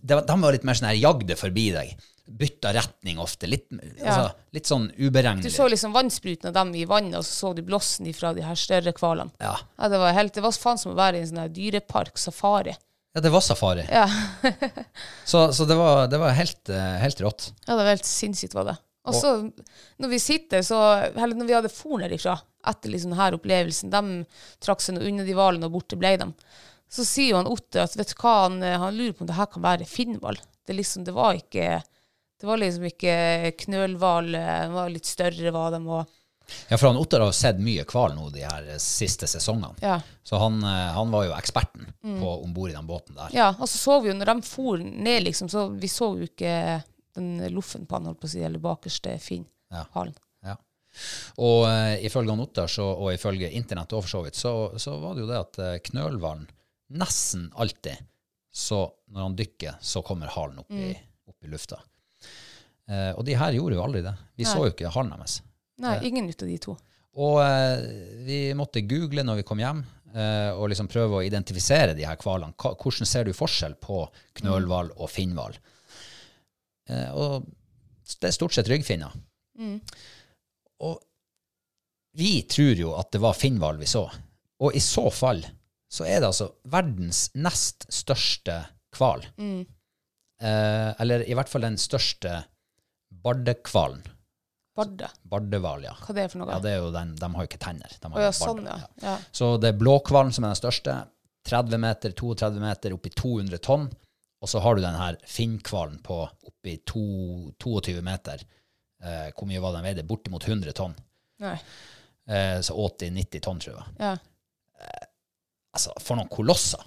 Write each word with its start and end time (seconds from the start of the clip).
De, 0.00 0.14
de 0.16 0.36
var 0.40 0.52
litt 0.56 0.64
mer 0.64 0.76
sånn 0.78 0.88
her 0.90 1.00
jagde 1.00 1.36
forbi 1.36 1.66
deg. 1.74 1.92
Bytta 2.40 2.70
retning 2.76 3.18
ofte. 3.18 3.48
Litt, 3.50 3.66
altså, 3.74 4.30
litt 4.54 4.68
sånn 4.70 4.86
Du 4.96 5.50
så 5.50 5.66
liksom 5.68 5.92
vannspruten 5.96 6.48
av 6.48 6.54
dem 6.54 6.74
i 6.78 6.84
vannet, 6.88 7.16
og 7.18 7.24
så 7.26 7.32
så 7.50 7.54
du 7.56 7.62
blåsen 7.66 8.06
fra 8.14 8.30
de 8.36 8.44
her 8.46 8.54
større 8.54 8.92
hvalene. 8.94 9.32
Ja. 9.42 9.56
Ja, 9.80 9.88
det 9.90 9.98
var 9.98 10.14
helt, 10.16 10.34
det 10.36 10.44
var 10.44 10.52
faen 10.54 10.78
som 10.78 10.92
å 10.92 10.98
være 11.00 11.18
i 11.18 11.24
en 11.24 11.32
sånn 11.32 11.42
her 11.42 11.50
dyrepark, 11.56 12.16
safari. 12.20 12.76
Ja, 13.16 13.20
det 13.24 13.32
var 13.34 13.42
safari. 13.42 13.82
Ja. 13.90 14.06
Så, 15.30 15.48
så 15.52 15.64
det 15.66 15.74
var, 15.78 16.06
det 16.10 16.18
var 16.22 16.30
helt, 16.34 16.68
eh, 16.70 16.94
helt 17.02 17.20
rått. 17.20 17.48
Ja, 17.66 17.74
det 17.74 17.82
var 17.82 17.90
helt 17.96 18.06
sinnssykt, 18.06 18.54
var 18.54 18.68
det. 18.70 18.76
Og 19.08 19.16
så, 19.16 19.30
når 19.96 20.10
vi 20.12 20.18
sitter, 20.20 20.62
så 20.66 20.78
Eller 21.08 21.34
når 21.34 21.46
vi 21.48 21.54
hadde 21.56 21.72
for 21.72 22.02
derifra, 22.02 22.34
etter 22.68 22.92
liksom 22.92 23.14
denne 23.14 23.30
opplevelsen, 23.38 23.92
de 23.92 24.02
trakk 24.60 24.82
seg 24.84 25.00
unna 25.00 25.24
de 25.24 25.36
hvalene, 25.36 25.70
og 25.70 25.78
borte 25.78 25.96
ble 26.00 26.16
dem. 26.20 26.34
Så 26.90 27.06
sier 27.06 27.38
han 27.38 27.48
Otte 27.48 27.84
at 27.86 27.96
vet 27.96 28.12
du 28.12 28.18
hva, 28.20 28.34
han, 28.44 28.60
han 28.62 28.96
lurer 28.96 29.14
på 29.14 29.24
om 29.24 29.30
det 29.30 29.38
her 29.38 29.48
kan 29.52 29.64
være 29.64 29.88
finnhval. 29.88 30.40
Det, 30.66 30.76
liksom, 30.76 31.06
det 31.06 31.14
var 31.16 31.38
ikke 31.38 31.80
Det 32.40 32.48
var 32.48 32.60
liksom 32.60 32.86
ikke 32.88 33.14
knølhval, 33.64 34.32
den 34.32 34.72
var 34.72 34.92
litt 34.92 35.08
større, 35.08 35.52
var 35.54 35.74
de. 35.74 35.80
Og, 35.86 36.16
Ja, 36.68 36.76
for 36.76 36.88
han 36.88 36.98
Ottar 36.98 37.22
har 37.22 37.32
sett 37.36 37.60
mye 37.62 37.84
hval 37.86 38.14
nå 38.16 38.30
de 38.34 38.42
her 38.42 38.64
eh, 38.74 38.78
siste 38.82 39.28
sesongene. 39.30 39.76
Ja. 39.84 40.00
Så 40.26 40.40
han, 40.40 40.56
eh, 40.66 40.88
han 40.96 41.12
var 41.12 41.28
jo 41.28 41.34
eksperten 41.36 41.92
på 42.02 42.32
om 42.42 42.54
bord 42.56 42.72
i 42.72 42.74
den 42.74 42.88
båten 42.88 43.14
der. 43.14 43.28
Ja, 43.36 43.50
og 43.58 43.68
så 43.68 43.78
så 43.78 44.00
vi 44.02 44.10
jo 44.10 44.16
når 44.18 44.32
de 44.32 44.48
for 44.48 44.82
ned, 44.82 45.22
liksom, 45.28 45.48
så 45.52 45.68
vi 45.70 45.88
så 45.88 46.10
jo 46.18 46.26
ikke 46.26 46.80
loffen 47.52 47.86
på 47.86 47.98
han, 47.98 48.08
holdt 48.10 48.22
på 48.22 48.28
å 48.28 48.32
si, 48.32 48.42
eller 48.46 48.62
bakerste 48.62 49.16
fin. 49.22 49.44
Ja. 49.72 49.84
Ja. 50.46 50.56
Og 51.38 51.66
uh, 51.68 51.94
ifølge 52.02 52.34
Ottar 52.42 52.72
og 52.82 53.12
ifølge 53.12 53.52
internett 53.54 53.92
også 53.94 54.02
for 54.06 54.14
så 54.14 54.22
vidt, 54.24 54.38
så, 54.38 54.54
så 54.80 54.96
var 55.02 55.14
det 55.14 55.24
jo 55.24 55.30
det 55.30 55.38
at 55.38 55.60
uh, 55.62 55.76
knølhvalen 55.90 56.48
nesten 56.90 57.52
alltid, 57.54 57.96
så 58.52 58.82
når 59.14 59.22
han 59.22 59.36
dykker, 59.38 59.78
så 59.80 60.02
kommer 60.02 60.32
halen 60.34 60.58
opp, 60.58 60.72
i, 60.74 60.90
opp 61.30 61.46
i 61.46 61.50
lufta. 61.50 61.78
Eh, 62.90 63.12
og 63.14 63.24
de 63.26 63.36
her 63.38 63.54
gjorde 63.54 63.78
jo 63.78 63.84
aldri 63.84 64.02
det. 64.04 64.14
Vi 64.38 64.46
Nei. 64.46 64.52
så 64.52 64.66
jo 64.66 64.74
ikke 64.74 64.92
halen 64.94 65.14
deres. 65.14 65.40
Nei, 65.80 65.96
ingen 66.08 66.28
ut 66.28 66.42
av 66.42 66.50
de 66.50 66.58
to. 66.60 66.76
Og 67.20 67.40
eh, 67.44 67.84
vi 68.26 68.40
måtte 68.58 68.82
google 68.86 69.24
når 69.26 69.40
vi 69.40 69.46
kom 69.46 69.62
hjem, 69.62 69.82
eh, 70.12 70.50
og 70.56 70.70
liksom 70.72 70.90
prøve 70.90 71.20
å 71.20 71.24
identifisere 71.26 71.94
de 71.98 72.06
her 72.06 72.18
hvalene. 72.20 72.54
Hvordan 72.58 73.08
ser 73.08 73.28
du 73.28 73.36
forskjell 73.36 73.76
på 73.82 74.02
knølhval 74.40 74.92
og 74.96 75.10
finnhval? 75.12 75.58
Eh, 76.90 77.10
og 77.14 77.46
det 78.20 78.30
er 78.30 78.36
stort 78.36 78.56
sett 78.56 78.68
ryggfinner. 78.70 79.14
Og 80.80 80.98
vi 82.18 82.42
tror 82.50 82.78
jo 82.80 82.94
at 82.98 83.12
det 83.14 83.22
var 83.22 83.38
finnhval 83.38 83.78
vi 83.80 83.88
så. 83.88 84.04
Og 84.60 84.76
i 84.76 84.82
så 84.82 85.06
fall 85.14 85.44
så 85.90 86.06
er 86.06 86.20
det 86.20 86.30
altså 86.30 86.50
verdens 86.70 87.28
nest 87.38 87.86
største 87.92 88.56
hval. 88.96 89.24
Eh, 90.40 90.90
eller 91.02 91.26
i 91.26 91.36
hvert 91.36 91.50
fall 91.50 91.66
den 91.66 91.78
største 91.80 92.40
bardehvalen. 93.22 94.02
Barde. 94.76 95.08
Bardehval, 95.28 95.82
ja. 95.84 95.94
Hva 95.98 96.14
det 96.14 96.22
er 96.24 96.30
for 96.32 96.40
noe? 96.40 96.52
Ja, 96.54 96.60
det 96.62 96.70
er 96.72 96.78
jo 96.80 96.92
den, 96.94 97.10
De 97.18 97.28
har 97.34 97.44
jo 97.44 97.48
ikke 97.50 97.60
tenner. 97.60 97.96
De 98.00 98.10
har 98.12 98.16
oh, 98.16 98.22
ja, 98.22 98.30
sånn, 98.32 98.62
ja. 98.64 98.76
ja. 99.02 99.16
Så 99.34 99.56
det 99.60 99.72
er 99.72 99.80
blåhvalen 99.80 100.32
som 100.32 100.46
er 100.46 100.54
den 100.54 100.60
største. 100.60 100.94
30 101.48 101.82
meter, 101.82 102.14
32 102.16 102.62
meter, 102.62 102.94
oppi 102.94 103.12
200 103.12 103.60
tonn. 103.66 103.88
Og 104.40 104.48
så 104.48 104.60
har 104.64 104.74
du 104.76 104.82
den 104.82 104.96
her 104.96 105.18
finnhvalen 105.28 105.98
på 106.04 106.22
oppi 106.48 106.78
to- 106.88 107.52
22 107.60 108.00
meter. 108.02 108.40
Eh, 109.04 109.28
hvor 109.36 109.48
mye 109.48 109.60
var 109.60 109.74
den 109.76 109.84
veide? 109.84 110.04
Bortimot 110.08 110.46
100 110.48 110.72
tonn. 110.76 110.94
Eh, 112.28 112.60
så 112.64 112.74
80-90 112.76 113.40
tonn, 113.44 113.60
tror 113.60 113.76
jeg. 113.76 113.84
Ja. 114.00 114.16
Altså, 115.70 115.92
for 116.00 116.18
noen 116.18 116.28
kolosser. 116.32 116.82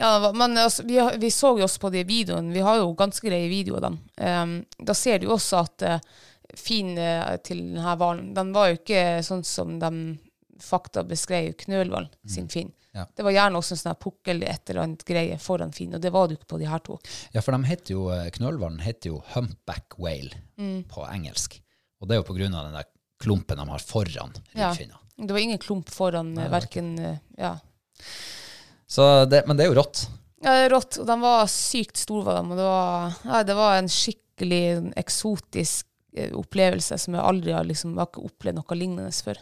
Ja, 0.00 0.32
men 0.34 0.56
altså, 0.58 0.82
vi, 0.82 0.98
vi 1.22 1.30
så 1.30 1.52
jo 1.58 1.64
også 1.68 1.80
på 1.84 1.90
de 1.94 2.02
videoene. 2.08 2.52
Vi 2.54 2.62
har 2.66 2.80
jo 2.80 2.94
ganske 2.98 3.28
greie 3.28 3.48
videoer 3.52 3.78
av 3.78 3.84
dem. 3.86 3.98
Um, 4.18 4.54
da 4.86 4.96
ser 4.98 5.20
du 5.22 5.28
jo 5.28 5.36
også 5.36 5.60
at 5.62 5.84
uh, 5.86 5.98
fin 6.58 6.96
uh, 6.98 7.36
til 7.46 7.60
denne 7.76 7.94
hvalen, 8.00 8.32
den 8.34 8.50
var 8.56 8.72
jo 8.72 8.80
ikke 8.80 9.04
sånn 9.26 9.44
som 9.46 9.76
de 9.82 9.92
fakta 10.62 11.04
beskrev 11.06 11.52
knølhvalen 11.62 12.10
sin 12.30 12.48
fin. 12.50 12.72
Ja. 12.94 13.04
Det 13.16 13.24
var 13.26 13.34
gjerne 13.34 13.58
også 13.58 13.74
en 13.74 13.80
sånn 13.82 13.96
pukkel 13.98 14.42
et 14.46 14.70
eller 14.70 14.84
annet 14.84 15.04
greie 15.08 15.36
foran 15.42 15.72
Finn, 15.74 15.94
og 15.96 16.00
det 16.04 16.12
var 16.14 16.28
det 16.30 16.36
jo 16.36 16.40
ikke 16.40 16.52
på 16.54 16.58
de 16.62 16.68
her 16.70 16.82
to. 16.86 16.98
Ja, 17.34 17.42
for 17.42 17.56
de 17.56 17.66
heter 17.66 17.96
jo, 17.96 18.04
eh, 18.14 18.28
knølhvalen 18.36 18.78
heter 18.84 19.10
jo 19.10 19.22
humpback 19.34 19.96
whale 19.98 20.30
Mm. 20.56 20.84
på 20.86 21.02
engelsk. 21.10 21.56
Og 22.00 22.06
det 22.08 22.14
er 22.14 22.20
jo 22.22 22.28
på 22.28 22.36
grunn 22.38 22.54
av 22.54 22.68
den 22.68 22.76
der 22.78 22.86
klumpen 23.20 23.58
de 23.58 23.68
har 23.68 23.82
foran 23.82 24.32
Ja. 24.54 24.72
Det 25.16 25.30
var 25.30 25.38
ingen 25.42 25.58
klump 25.58 25.90
foran 25.90 26.32
uh, 26.38 26.48
verken 26.50 26.98
eh, 26.98 27.18
ja. 27.38 27.56
Så 28.86 29.24
det, 29.30 29.44
men 29.46 29.56
det 29.56 29.64
er 29.66 29.72
jo 29.72 29.80
rått. 29.80 30.04
ja, 30.42 30.52
det 30.54 30.64
er 30.66 30.70
rått. 30.74 30.98
Og 31.00 31.06
de 31.08 31.16
var 31.22 31.46
sykt 31.50 31.96
store. 32.02 32.36
Og 32.42 32.54
det 32.58 32.66
var, 32.66 33.14
ja, 33.24 33.42
det 33.46 33.56
var 33.58 33.78
en 33.78 33.88
skikkelig 33.90 34.92
eksotisk 35.00 35.86
eh, 36.16 36.30
opplevelse 36.36 36.98
som 37.00 37.14
jeg 37.16 37.22
aldri 37.24 37.54
har 37.56 37.64
liksom, 37.66 37.94
jeg 37.96 38.02
har 38.04 38.10
ikke 38.12 38.26
opplevd 38.28 38.58
noe 38.60 38.78
lignende 38.78 39.10
før. 39.24 39.40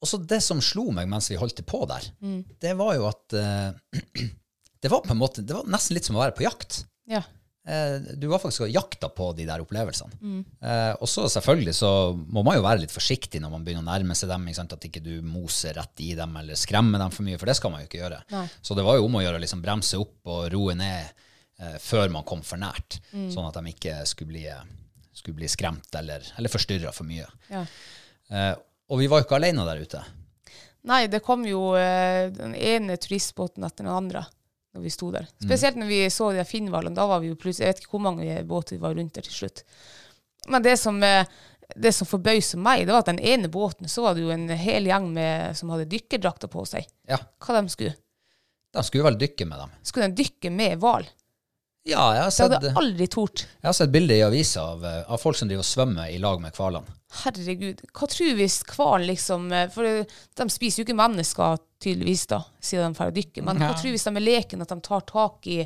Og 0.00 0.08
så 0.08 0.16
det 0.24 0.38
som 0.42 0.60
slo 0.64 0.86
meg 0.96 1.08
mens 1.12 1.28
vi 1.30 1.36
holdt 1.36 1.60
på 1.68 1.82
der, 1.90 2.06
Mm. 2.22 2.44
det 2.60 2.76
var 2.78 2.94
jo 2.96 3.06
at 3.10 3.34
uh, 3.36 3.98
det 4.82 4.88
var 4.90 5.02
på 5.04 5.12
en 5.12 5.20
måte, 5.20 5.42
det 5.44 5.52
var 5.54 5.66
nesten 5.68 5.94
litt 5.98 6.06
som 6.08 6.16
å 6.16 6.22
være 6.24 6.36
på 6.38 6.46
jakt. 6.46 6.84
Ja. 7.10 7.20
Uh, 7.68 8.00
du 8.16 8.24
var 8.32 8.40
faktisk 8.40 8.64
og 8.64 8.72
jakta 8.72 9.10
på 9.12 9.26
de 9.36 9.44
der 9.44 9.60
opplevelsene. 9.60 10.16
Mm. 10.24 10.38
Uh, 10.64 10.94
og 11.04 11.08
så 11.12 11.26
selvfølgelig 11.28 11.74
så 11.76 11.90
må 12.16 12.40
man 12.46 12.56
jo 12.56 12.64
være 12.64 12.80
litt 12.86 12.94
forsiktig 12.94 13.42
når 13.44 13.52
man 13.52 13.66
begynner 13.66 13.84
å 13.84 13.90
nærme 13.92 14.16
seg 14.16 14.32
dem, 14.32 14.46
ikke 14.48 14.56
sant? 14.62 14.72
at 14.78 14.86
ikke 14.88 15.02
du 15.04 15.12
moser 15.22 15.76
rett 15.76 16.00
i 16.00 16.14
dem 16.16 16.32
eller 16.40 16.56
skremmer 16.56 16.98
dem 17.04 17.12
for 17.12 17.28
mye, 17.28 17.36
for 17.38 17.50
det 17.52 17.58
skal 17.60 17.74
man 17.74 17.84
jo 17.84 17.90
ikke 17.90 18.00
gjøre. 18.00 18.22
Nei. 18.32 18.46
Så 18.64 18.74
det 18.78 18.86
var 18.88 18.96
jo 18.96 19.04
om 19.10 19.20
å 19.20 19.22
gjøre 19.26 19.36
å 19.36 19.44
liksom 19.44 19.60
bremse 19.62 20.00
opp 20.00 20.32
og 20.32 20.48
roe 20.56 20.74
ned 20.80 21.12
før 21.84 22.08
man 22.08 22.24
kom 22.24 22.40
for 22.40 22.56
nært, 22.56 22.96
Mm. 23.12 23.26
sånn 23.34 23.44
at 23.44 23.58
de 23.60 23.68
ikke 23.74 23.98
skulle 24.08 24.30
bli, 24.32 24.46
skulle 25.12 25.36
bli 25.36 25.48
skremt 25.52 25.92
eller, 26.00 26.24
eller 26.40 26.48
forstyrra 26.48 26.88
for 26.96 27.04
mye. 27.04 27.26
Ja. 27.52 27.66
Og 28.90 28.98
vi 28.98 29.06
var 29.10 29.20
jo 29.22 29.26
ikke 29.28 29.38
alene 29.38 29.64
der 29.68 29.80
ute. 29.84 30.02
Nei, 30.90 31.04
det 31.12 31.20
kom 31.22 31.44
jo 31.46 31.74
eh, 31.78 32.30
den 32.34 32.54
ene 32.56 32.96
turistbåten 33.00 33.64
etter 33.66 33.84
den 33.84 33.92
andre 33.92 34.24
når 34.74 34.84
vi 34.86 34.90
sto 34.94 35.08
der. 35.10 35.26
Spesielt 35.42 35.78
når 35.80 35.88
vi 35.90 36.00
så 36.14 36.28
de 36.34 36.44
finnhvalene. 36.46 36.94
Da 36.94 37.06
var 37.10 37.18
vi 37.22 37.32
jo 37.32 37.38
plutselig 37.38 37.66
Jeg 37.66 37.74
vet 37.74 37.80
ikke 37.82 37.96
hvor 37.96 38.04
mange 38.04 38.36
båter 38.46 38.76
vi 38.76 38.82
var 38.84 38.94
rundt 38.94 39.16
der 39.18 39.26
til 39.26 39.34
slutt. 39.34 39.64
Men 40.48 40.62
det 40.64 40.76
som, 40.78 41.00
eh, 41.02 41.26
det 41.76 41.90
som 41.94 42.06
forbauset 42.08 42.58
meg, 42.58 42.86
det 42.86 42.94
var 42.94 43.02
at 43.04 43.10
den 43.10 43.18
ene 43.18 43.50
båten, 43.50 43.88
så 43.90 44.06
var 44.06 44.14
det 44.14 44.22
jo 44.24 44.30
en 44.34 44.46
hel 44.48 44.86
gjeng 44.86 45.10
med, 45.14 45.56
som 45.58 45.72
hadde 45.74 45.88
dykkerdrakter 45.90 46.50
på 46.50 46.64
seg. 46.70 46.86
Ja, 47.10 47.18
Hva 47.42 47.58
de 47.60 47.68
skulle? 47.74 47.96
de 48.70 48.82
skulle 48.86 49.08
vel 49.08 49.18
dykke 49.18 49.46
med 49.50 49.58
dem. 49.58 49.70
Skulle 49.82 50.08
de 50.08 50.22
dykke 50.22 50.50
med 50.54 50.78
hval? 50.78 51.08
Ja, 51.88 52.04
jeg 52.14 52.22
har 52.22 52.30
sett, 52.30 52.50
Det 52.52 52.60
hadde 52.60 52.78
aldri 52.78 53.06
tort. 53.10 53.46
jeg 53.60 53.66
har 53.68 53.74
sett 53.74 53.90
bilder 53.90 54.14
i 54.14 54.22
avisa 54.22 54.62
av, 54.76 54.84
eh, 54.84 55.02
av 55.10 55.18
folk 55.18 55.36
som 55.36 55.48
driver 55.48 55.64
og 55.64 55.70
svømmer 55.70 56.10
i 56.14 56.18
lag 56.22 56.40
med 56.40 56.54
hvalene. 56.54 56.86
Herregud. 57.10 57.80
Hva 57.90 58.06
tror 58.06 58.36
hvis 58.38 58.60
hvalen 58.70 59.08
liksom 59.10 59.48
eh, 59.52 59.66
For 59.74 59.82
de 60.38 60.44
spiser 60.52 60.80
jo 60.80 60.86
ikke 60.86 60.94
mennesker, 61.00 61.58
tydeligvis, 61.80 62.26
da, 62.28 62.42
siden 62.60 62.92
de 62.92 62.98
får 62.98 63.10
dykke. 63.16 63.42
Men 63.42 63.56
hva 63.58 63.70
tror 63.72 63.78
tror 63.80 63.94
hvis 63.96 64.04
de 64.04 64.10
er 64.20 64.22
leken, 64.22 64.60
at 64.62 64.68
de 64.68 64.76
tar 64.84 65.00
tak 65.08 65.46
i 65.48 65.56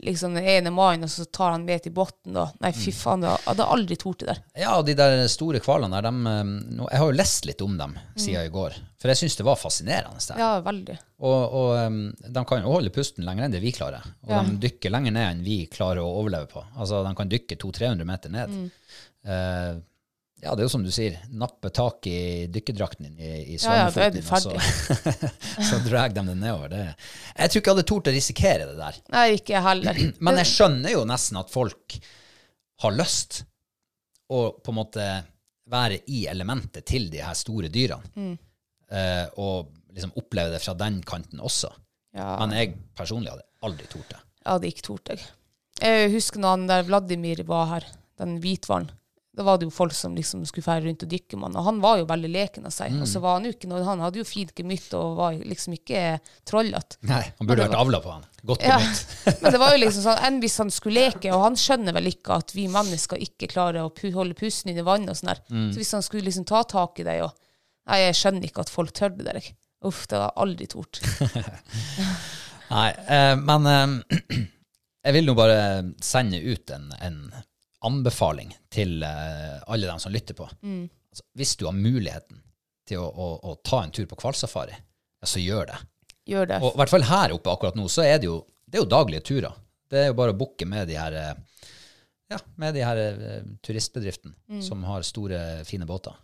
liksom 0.00 0.32
den 0.38 0.46
ene 0.48 0.70
mannen, 0.72 1.04
og 1.04 1.10
så 1.12 1.26
tar 1.28 1.52
han 1.52 1.66
med 1.68 1.82
til 1.84 1.92
bunnen, 1.92 2.32
da? 2.32 2.46
Nei, 2.64 2.70
Mm. 2.72 2.78
fy 2.80 2.90
faen, 2.96 3.22
jeg 3.28 3.42
hadde 3.44 3.66
aldri 3.76 3.96
tort 4.00 4.18
det 4.24 4.28
der. 4.30 4.40
Ja, 4.62 4.70
og 4.78 4.86
de 4.88 4.94
der 4.96 5.26
store 5.28 5.60
hvalene 5.60 5.92
der, 6.00 6.08
dem, 6.08 6.26
eh, 6.26 6.86
jeg 6.90 6.98
har 7.02 7.10
jo 7.12 7.18
lest 7.20 7.44
litt 7.46 7.60
om 7.62 7.76
dem 7.76 7.94
siden 8.16 8.46
i 8.48 8.54
går, 8.54 8.72
for 8.98 9.08
jeg 9.12 9.16
syns 9.20 9.36
det 9.36 9.44
var 9.50 9.56
fascinerende. 9.60 10.16
Mm. 10.32 10.38
Ja, 10.40 10.50
veldig. 10.64 10.98
Og, 11.20 11.54
og 11.60 12.32
de 12.32 12.44
kan 12.48 12.62
jo 12.64 12.72
holde 12.72 12.90
pusten 12.96 13.24
lenger 13.28 13.44
enn 13.44 13.52
det 13.52 13.60
vi 13.60 13.70
klarer. 13.76 14.00
Og 14.24 14.30
Ja. 14.32 14.42
de 14.42 14.56
dykker 14.64 14.90
lenger 14.90 15.12
ned 15.12 15.28
enn 15.36 15.44
vi 15.44 15.66
klarer 15.66 16.00
å 16.00 16.08
overleve 16.24 16.48
på. 16.48 16.64
Altså, 16.74 17.04
de 17.06 17.14
kan 17.14 17.28
dykke 17.28 17.60
200-300 17.60 18.04
meter 18.08 18.30
ned. 18.32 18.48
Mm. 18.48 18.70
Eh, 19.28 19.74
ja, 20.40 20.54
det 20.54 20.62
er 20.62 20.66
jo 20.66 20.72
som 20.72 20.84
du 20.84 20.90
sier, 20.94 21.18
nappe 21.36 21.68
tak 21.74 22.06
i 22.08 22.46
dykkerdrakten 22.52 23.10
din 23.10 23.18
i, 23.20 23.32
i 23.54 23.58
Ja, 23.60 23.74
ja, 23.76 23.88
svømmefoten 23.92 24.54
din, 24.54 24.60
og 24.60 24.88
så, 24.88 25.24
så 25.70 25.80
drar 25.84 26.12
de 26.14 26.24
det 26.30 26.36
nedover. 26.38 26.72
Det. 26.72 26.84
Jeg 27.34 27.52
tror 27.52 27.60
ikke 27.60 27.70
jeg 27.70 27.76
hadde 27.76 27.88
tort 27.90 28.08
å 28.08 28.14
risikere 28.14 28.68
det 28.70 28.78
der. 28.78 29.00
Nei, 29.12 29.26
ikke 29.36 29.56
jeg 29.58 29.66
heller. 29.66 30.00
Men 30.24 30.40
jeg 30.40 30.50
skjønner 30.54 30.94
jo 30.96 31.02
nesten 31.08 31.40
at 31.42 31.52
folk 31.52 31.98
har 32.80 32.96
lyst 32.96 33.42
å 34.30 34.46
på 34.56 34.72
en 34.72 34.78
måte 34.78 35.08
være 35.70 36.00
i 36.10 36.24
elementet 36.30 36.86
til 36.88 37.10
de 37.12 37.20
her 37.22 37.36
store 37.38 37.68
dyrene. 37.72 38.10
Mm. 38.16 38.32
Eh, 38.90 39.26
og 39.42 39.70
liksom 39.92 40.14
oppleve 40.18 40.54
det 40.54 40.62
fra 40.64 40.74
den 40.78 41.02
kanten 41.06 41.42
også. 41.42 41.70
Ja. 42.16 42.32
Men 42.40 42.56
jeg 42.56 42.78
personlig 42.98 43.34
hadde 43.34 43.46
aldri 43.66 43.90
tort 43.90 44.08
det. 44.10 44.22
Jeg 44.40 44.50
hadde 44.54 44.72
ikke 44.72 44.86
tort 44.86 45.10
det. 45.10 45.18
Jeg 45.80 46.10
husker 46.14 46.42
når 46.42 46.56
han 46.56 46.66
der 46.70 46.88
Vladimir 46.88 47.44
var 47.48 47.68
her, 47.74 47.86
den 48.20 48.38
hvithvalen. 48.42 48.90
Da 49.40 49.44
var 49.46 49.56
det 49.56 49.64
jo 49.64 49.72
folk 49.72 49.94
som 49.96 50.12
liksom 50.18 50.42
skulle 50.44 50.66
fære 50.66 50.82
rundt 50.84 51.04
og 51.06 51.08
dykke 51.08 51.38
med 51.40 51.46
han, 51.48 51.54
og 51.56 51.64
han 51.64 51.78
var 51.80 51.96
jo 52.02 52.04
veldig 52.10 52.28
leken 52.34 52.66
av 52.68 52.74
seg. 52.76 52.92
Og 53.00 53.08
så 53.08 53.22
var 53.24 53.38
han 53.38 53.46
jo 53.48 53.52
ikke 53.54 53.70
noe, 53.70 53.80
han 53.86 54.02
hadde 54.04 54.20
jo 54.20 54.24
fint 54.28 54.50
gemytt 54.58 54.92
og 54.98 55.14
var 55.16 55.38
liksom 55.48 55.78
ikke 55.78 56.02
trollete. 56.44 56.98
Nei, 57.08 57.22
Han 57.38 57.48
burde 57.48 57.64
vært 57.64 57.78
avla 57.80 58.00
på 58.04 58.12
han. 58.12 58.26
Godt 58.50 58.66
Ja. 58.68 58.76
gemytt. 58.82 59.14
Men 59.46 59.54
det 59.56 59.60
var 59.62 59.72
jo 59.72 59.80
liksom 59.80 60.04
sånn, 60.04 60.20
enn 60.28 60.36
hvis 60.44 60.58
han 60.60 60.72
skulle 60.76 61.06
leke, 61.06 61.32
og 61.32 61.46
han 61.46 61.56
skjønner 61.56 61.96
vel 61.96 62.10
ikke 62.12 62.36
at 62.36 62.52
vi 62.52 62.66
mennesker 62.68 63.24
ikke 63.24 63.48
klarer 63.54 63.86
å 63.86 63.94
pu 63.96 64.10
holde 64.12 64.36
pusten 64.36 64.74
i 64.76 64.84
vannet 64.84 65.14
og 65.14 65.20
sånn 65.22 65.32
der. 65.32 65.40
Så 65.72 65.80
hvis 65.80 65.94
han 65.96 66.04
skulle 66.04 66.28
liksom 66.28 66.44
ta 66.52 66.60
tak 66.68 67.00
i 67.00 67.08
deg 67.08 67.24
og 67.30 67.32
Nei, 67.88 68.02
jeg 68.04 68.18
skjønner 68.20 68.44
ikke 68.46 68.62
at 68.62 68.70
folk 68.70 68.92
tør 68.94 69.16
det 69.16 69.24
der. 69.26 69.46
Uff, 69.88 70.04
det 70.06 70.18
hadde 70.20 70.28
jeg 70.28 70.42
aldri 70.44 70.66
tort. 70.70 71.00
Nei, 72.70 72.88
eh, 73.08 73.32
men 73.40 73.66
eh, 73.66 74.18
jeg 75.08 75.16
vil 75.16 75.26
nå 75.26 75.34
bare 75.38 75.56
sende 76.04 76.38
ut 76.44 76.70
en, 76.76 76.90
en 77.00 77.16
anbefaling 77.86 78.52
til 78.72 79.02
eh, 79.06 79.56
alle 79.66 79.88
dem 79.88 80.00
som 80.02 80.12
lytter 80.12 80.36
på. 80.36 80.46
Altså, 81.10 81.24
hvis 81.38 81.56
du 81.58 81.66
har 81.66 81.76
muligheten 81.76 82.42
til 82.88 83.00
å, 83.02 83.06
å, 83.08 83.28
å 83.50 83.54
ta 83.66 83.82
en 83.84 83.92
tur 83.94 84.06
på 84.10 84.18
hvalsafari, 84.20 84.74
ja, 84.76 85.26
så 85.28 85.40
gjør 85.42 85.70
det. 85.72 85.78
Gjør 86.30 86.46
det. 86.52 86.60
Og 86.62 86.74
i 86.74 86.80
hvert 86.80 86.92
fall 86.92 87.06
her 87.08 87.34
oppe 87.34 87.52
akkurat 87.52 87.78
nå, 87.78 87.86
så 87.90 88.04
er 88.06 88.18
det 88.22 88.28
jo, 88.28 88.40
det 88.66 88.78
er 88.78 88.84
jo 88.84 88.90
daglige 88.92 89.24
turer. 89.30 89.56
Det 89.90 90.04
er 90.04 90.10
jo 90.12 90.18
bare 90.20 90.34
å 90.34 90.38
booke 90.38 90.66
med 90.68 90.86
de 90.90 90.98
her, 91.00 91.16
eh, 91.18 91.68
ja, 92.30 92.38
med 92.62 92.76
de 92.78 92.84
her 92.86 93.00
eh, 93.02 93.40
turistbedriftene 93.66 94.60
som 94.62 94.84
har 94.86 95.02
store, 95.06 95.40
fine 95.66 95.88
båter. 95.88 96.14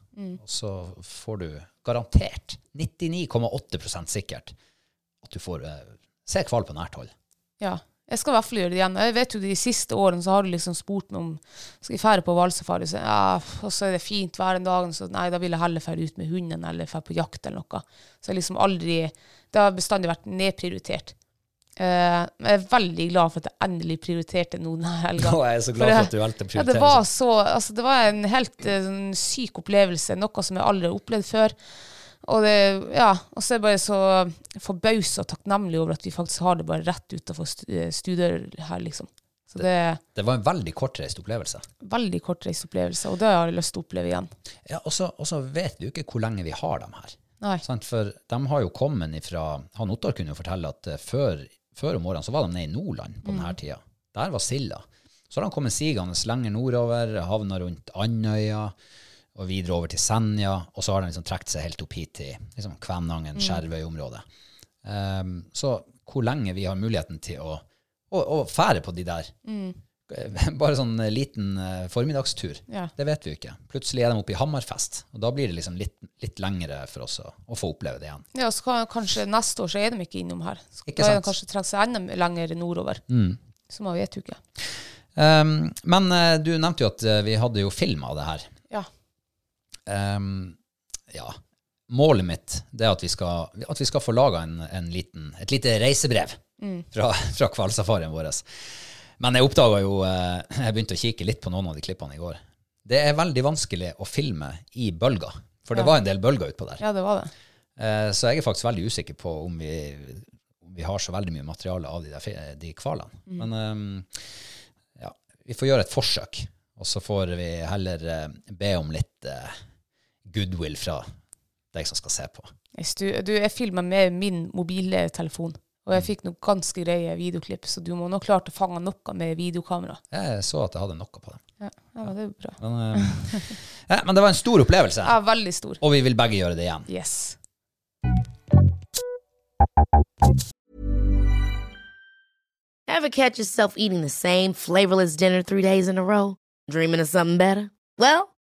Og 0.41 0.49
så 0.49 0.71
får 1.05 1.41
du 1.43 1.49
garantert 1.85 2.55
99,8% 2.79 4.09
sikkert 4.09 4.55
at 5.27 5.35
du 5.35 5.41
får 5.43 5.67
se 6.27 6.41
hval 6.49 6.65
på 6.65 6.77
nært 6.77 6.95
hold. 6.97 7.11
Ja. 7.61 7.75
Jeg 8.07 8.21
skal 8.23 8.33
i 8.33 8.37
hvert 8.37 8.47
fall 8.47 8.59
gjøre 8.61 8.71
det 8.71 8.79
igjen. 8.79 8.97
Jeg 9.03 9.15
vet 9.17 9.35
jo 9.35 9.41
De 9.43 9.55
siste 9.59 9.97
årene 9.99 10.23
så 10.23 10.31
har 10.37 10.47
du 10.47 10.51
liksom 10.53 10.75
spurt 10.79 11.09
meg 11.11 11.19
om 11.25 11.31
skal 11.83 11.97
jeg 11.97 12.03
fære 12.05 12.23
på 12.27 12.35
hvalsafari. 12.39 12.87
Så, 12.87 13.01
ja, 13.03 13.37
og 13.67 13.73
så 13.75 13.89
er 13.89 13.97
det 13.97 14.03
fint 14.05 14.39
vær 14.39 14.55
den 14.61 14.69
dagen, 14.69 14.93
så 14.95 15.09
nei, 15.11 15.25
da 15.35 15.41
vil 15.43 15.51
jeg 15.57 15.63
heller 15.65 15.83
fære 15.83 16.07
ut 16.07 16.21
med 16.23 16.31
hunden 16.31 16.67
eller 16.71 16.87
fære 16.91 17.09
på 17.09 17.17
jakt 17.19 17.49
eller 17.51 17.65
noe. 17.65 17.81
Så 18.23 18.31
jeg 18.31 18.39
liksom 18.41 18.61
aldri 18.63 19.01
Det 19.11 19.63
har 19.63 19.75
bestandig 19.75 20.11
vært 20.13 20.27
nedprioritert. 20.31 21.15
Uh, 21.77 22.23
jeg 22.41 22.55
er 22.57 22.63
veldig 22.71 23.07
glad 23.11 23.33
for 23.35 23.43
at 23.43 23.51
jeg 23.51 23.59
endelig 23.67 23.97
prioriterte 24.07 24.59
noen 24.63 24.81
denne 24.87 25.03
helga. 25.09 25.33
er 25.45 25.59
jeg 25.59 25.67
så 25.67 25.75
glad 25.77 25.91
For 25.91 25.97
for 25.99 26.07
at 26.07 26.15
du 26.15 26.21
valgte 26.23 26.39
å 26.39 26.47
Ja, 26.47 26.49
prioritere 26.55 26.73
det 26.73 26.81
var 26.87 27.03
sånn. 27.03 27.11
så 27.11 27.29
Altså, 27.43 27.75
det 27.77 27.85
var 27.85 28.07
en 28.07 28.23
helt 28.33 28.71
sånn 28.87 29.03
syk 29.19 29.61
opplevelse. 29.61 30.17
Noe 30.17 30.47
som 30.47 30.57
jeg 30.57 30.65
aldri 30.71 30.89
har 30.89 30.97
opplevd 30.97 31.29
før. 31.29 31.57
Og 32.27 32.43
det, 32.43 32.55
ja, 32.97 33.13
og 33.37 33.43
så 33.45 33.55
er 33.55 33.59
jeg 33.61 33.65
bare 33.67 33.79
så 33.79 33.99
forbausa 34.63 35.23
og 35.23 35.29
takknemlig 35.31 35.79
over 35.79 35.95
at 35.95 36.07
vi 36.07 36.11
faktisk 36.15 36.43
har 36.47 36.59
det 36.59 36.67
bare 36.67 36.83
rett 36.87 37.15
utafor 37.15 37.47
studier 37.47 38.49
her, 38.69 38.83
liksom. 38.83 39.07
Så 39.47 39.61
det 39.63 39.71
er 39.71 39.99
Det 40.19 40.25
var 40.27 40.41
en 40.41 40.43
veldig 40.43 40.73
kortreist 40.75 41.21
opplevelse. 41.23 41.61
veldig 41.87 42.19
kortreist 42.23 42.67
opplevelse, 42.67 43.13
og 43.13 43.21
det 43.21 43.29
har 43.31 43.47
jeg 43.47 43.55
lyst 43.55 43.73
til 43.77 43.81
å 43.81 43.85
oppleve 43.87 44.11
igjen. 44.11 44.27
Ja, 44.73 44.81
og 44.83 44.93
så 45.31 45.41
vet 45.55 45.79
jo 45.81 45.93
ikke 45.93 46.03
hvor 46.11 46.25
lenge 46.27 46.43
vi 46.43 46.51
har 46.51 46.83
dem 46.83 46.93
her. 46.99 47.15
Nei. 47.47 47.59
Sant? 47.63 47.85
For 47.85 48.11
de 48.11 48.41
har 48.51 48.61
jo 48.65 48.71
kommet 48.75 49.15
ifra 49.15 49.63
Han 49.77 49.91
Ottar 49.93 50.13
kunne 50.17 50.33
jo 50.33 50.39
fortelle 50.39 50.71
at 50.73 50.87
eh, 50.89 50.97
før, 50.99 51.43
før 51.77 51.99
om 51.99 52.07
morgenen 52.09 52.25
så 52.25 52.33
var 52.33 52.47
de 52.47 52.55
nede 52.57 52.71
i 52.71 52.73
Nordland 52.73 53.19
på 53.23 53.31
denne 53.35 53.55
tida. 53.61 53.77
Der 54.17 54.31
var 54.33 54.41
silda. 54.41 54.81
Så 55.29 55.39
har 55.41 55.45
de 55.47 55.55
kommet 55.55 55.75
sigende 55.77 56.17
lenger 56.27 56.51
nordover, 56.55 57.13
havna 57.29 57.59
rundt 57.61 57.91
Andøya 57.95 58.71
og 59.37 59.49
videre 59.49 59.77
over 59.77 59.93
til 59.93 60.01
Senja, 60.01 60.55
og 60.73 60.85
så 60.85 60.95
har 60.95 61.05
de 61.05 61.11
liksom 61.11 61.27
trukket 61.29 61.53
seg 61.53 61.67
helt 61.67 61.83
opp 61.85 61.97
hit 61.97 62.13
til 62.21 62.35
liksom, 62.57 62.77
Kvænangen, 62.83 63.41
Skjervøy-området. 63.43 64.23
Um, 64.87 65.41
så 65.57 65.79
hvor 66.07 66.23
lenge 66.25 66.55
vi 66.55 66.69
har 66.69 66.79
muligheten 66.79 67.19
til 67.23 67.43
å, 67.43 67.57
å, 68.15 68.21
å 68.21 68.39
fære 68.47 68.85
på 68.87 68.95
de 68.95 69.05
der 69.07 69.29
Bare 70.61 70.77
sånn 70.79 70.93
eh, 71.03 71.11
liten 71.11 71.57
uh, 71.59 71.89
formiddagstur. 71.91 72.61
Ja. 72.71 72.85
Det 72.95 73.07
vet 73.09 73.25
vi 73.27 73.33
jo 73.33 73.39
ikke. 73.41 73.57
Plutselig 73.73 74.05
er 74.07 74.13
de 74.13 74.21
oppe 74.21 74.37
i 74.37 74.39
Hammerfest, 74.39 75.01
og 75.11 75.25
da 75.25 75.33
blir 75.35 75.51
det 75.51 75.57
liksom 75.57 75.75
litt, 75.81 75.97
litt 76.23 76.39
lengre 76.39 76.85
for 76.87 77.09
oss 77.09 77.19
å, 77.25 77.33
å 77.51 77.59
få 77.59 77.73
oppleve 77.75 77.99
det 77.99 78.07
igjen. 78.07 78.23
Ja, 78.39 78.53
så 78.55 78.69
kan, 78.69 78.87
kanskje 78.93 79.27
neste 79.27 79.67
år 79.67 79.73
så 79.75 79.83
er 79.83 79.97
de 79.97 80.07
ikke 80.07 80.21
innom 80.23 80.45
her. 80.47 80.63
Så 80.71 80.87
Ikke 80.87 81.03
da 81.03 81.11
er 81.11 81.19
de 81.19 81.27
kanskje 81.27 81.51
trukket 81.51 81.73
seg 81.73 81.89
enda 81.89 82.21
lenger 82.23 82.55
nordover. 82.55 83.03
Så 83.67 83.83
man 83.83 83.99
vet 83.99 84.15
jo 84.15 84.23
ikke. 84.23 84.39
Um, 85.17 85.73
men 85.89 86.11
uh, 86.13 86.37
du 86.39 86.53
nevnte 86.55 86.85
jo 86.85 86.93
at 86.93 87.03
uh, 87.09 87.23
vi 87.25 87.39
hadde 87.41 87.63
jo 87.63 87.73
film 87.73 88.05
av 88.07 88.19
det 88.19 88.29
her. 88.29 88.47
Ja. 88.79 88.85
Um, 89.91 90.57
ja. 91.15 91.27
Målet 91.89 92.27
mitt 92.27 92.55
det 92.75 92.83
er 92.89 92.97
at 92.97 93.03
vi 93.05 93.09
skal, 93.13 93.47
at 93.71 93.79
vi 93.81 93.87
skal 93.87 94.03
få 94.03 94.11
laga 94.17 94.41
en, 94.43 94.57
en 94.67 94.89
liten, 94.91 95.29
et 95.39 95.53
lite 95.55 95.77
reisebrev 95.79 96.33
fra, 96.91 97.13
fra 97.37 97.49
hvalsafarien 97.55 98.11
vår. 98.11 98.27
Men 99.23 99.39
jeg 99.39 99.47
oppdaga 99.47 99.79
jo 99.85 100.01
eh, 100.05 100.41
Jeg 100.65 100.75
begynte 100.75 100.97
å 100.97 101.01
kikke 101.01 101.25
litt 101.29 101.39
på 101.45 101.53
noen 101.55 101.69
av 101.71 101.77
de 101.79 101.85
klippene 101.87 102.17
i 102.17 102.21
går. 102.21 102.37
Det 102.87 102.99
er 103.07 103.15
veldig 103.19 103.45
vanskelig 103.47 103.93
å 104.03 104.07
filme 104.09 104.49
i 104.75 104.91
bølger, 104.93 105.39
for 105.67 105.75
det 105.79 105.85
Ja. 105.85 105.91
var 105.93 106.01
en 106.03 106.09
del 106.09 106.19
bølger 106.23 106.51
utpå 106.53 106.67
der. 106.69 106.83
ja, 106.83 106.91
det 106.97 107.03
var 107.07 107.23
det. 107.23 107.31
Eh, 107.79 108.11
Så 108.13 108.29
jeg 108.33 108.39
er 108.43 108.47
faktisk 108.49 108.67
veldig 108.67 108.87
usikker 108.91 109.15
på 109.23 109.33
om 109.47 109.57
vi, 109.59 109.71
om 110.67 110.75
vi 110.75 110.83
har 110.83 110.99
så 110.99 111.13
veldig 111.15 111.33
mye 111.39 111.47
materiale 111.47 111.87
av 111.89 112.03
de, 112.03 112.11
der, 112.11 112.55
de 112.59 112.75
hvalene. 112.75 113.23
Men 113.27 113.53
eh, 113.63 114.27
ja, 115.07 115.15
vi 115.47 115.55
får 115.55 115.69
gjøre 115.71 115.87
et 115.87 115.95
forsøk, 115.95 116.43
og 116.77 116.87
så 116.91 117.01
får 117.01 117.37
vi 117.39 117.51
heller 117.65 118.07
eh, 118.11 118.29
be 118.53 118.75
om 118.77 118.91
litt 118.93 119.31
goodwill 120.37 120.77
fra 120.79 121.01
deg 121.77 121.89
som 121.89 121.99
skal 121.99 122.13
se 122.15 122.27
på. 122.37 122.45
Stu, 122.85 123.07
du, 123.25 123.33
jeg 123.37 123.53
filma 123.53 123.83
med 123.85 124.13
min 124.17 124.47
mobiltelefon, 124.57 125.55
og 125.87 125.93
Mm. 125.93 125.95
jeg 126.01 126.05
fikk 126.07 126.23
noen 126.27 126.37
ganske 126.43 126.83
greie 126.85 127.13
videoklipp, 127.17 127.65
så 127.71 127.81
du 127.85 127.93
må 127.95 128.09
nok 128.11 128.25
klart 128.27 128.49
å 128.51 128.55
fange 128.55 128.81
noe 128.83 129.15
med 129.15 129.37
videokamera. 129.39 129.97
Jeg 130.13 130.43
så 130.45 130.65
at 130.65 130.75
jeg 130.75 130.83
hadde 130.83 130.97
noe 130.99 131.21
på 131.23 131.31
dem. 131.31 131.41
Ja, 131.63 131.71
ja 131.97 132.07
det 132.17 132.25
er 132.25 132.33
bra. 132.43 132.55
Men, 132.61 132.97
eh, 132.99 133.51
ja, 133.95 134.01
men 134.05 134.15
det 134.19 134.25
var 134.25 134.33
en 134.35 134.41
stor 134.41 134.65
opplevelse, 134.67 135.05
Ja, 135.07 135.21
veldig 135.25 135.55
stor. 135.55 135.79
og 135.81 135.93
vi 135.95 136.01
vil 136.09 136.19
begge 136.19 136.41
gjøre 136.41 136.57
det 136.59 136.67
igjen. 136.67 136.89
Yes. 136.91 137.15
Ever 142.89 143.09
catch 143.11 143.39
yourself 143.39 143.75
eating 143.77 144.01
the 144.03 144.09
same 144.09 144.55
flavorless 144.55 145.17
dinner 145.17 145.43
three 145.43 145.63
days 145.63 145.89
in 145.89 145.99
a 145.99 146.05
row? 146.05 146.37
Dreaming 146.71 147.01
of 147.01 147.09
something 147.09 147.39
better? 147.39 147.71
Well, 147.99 148.35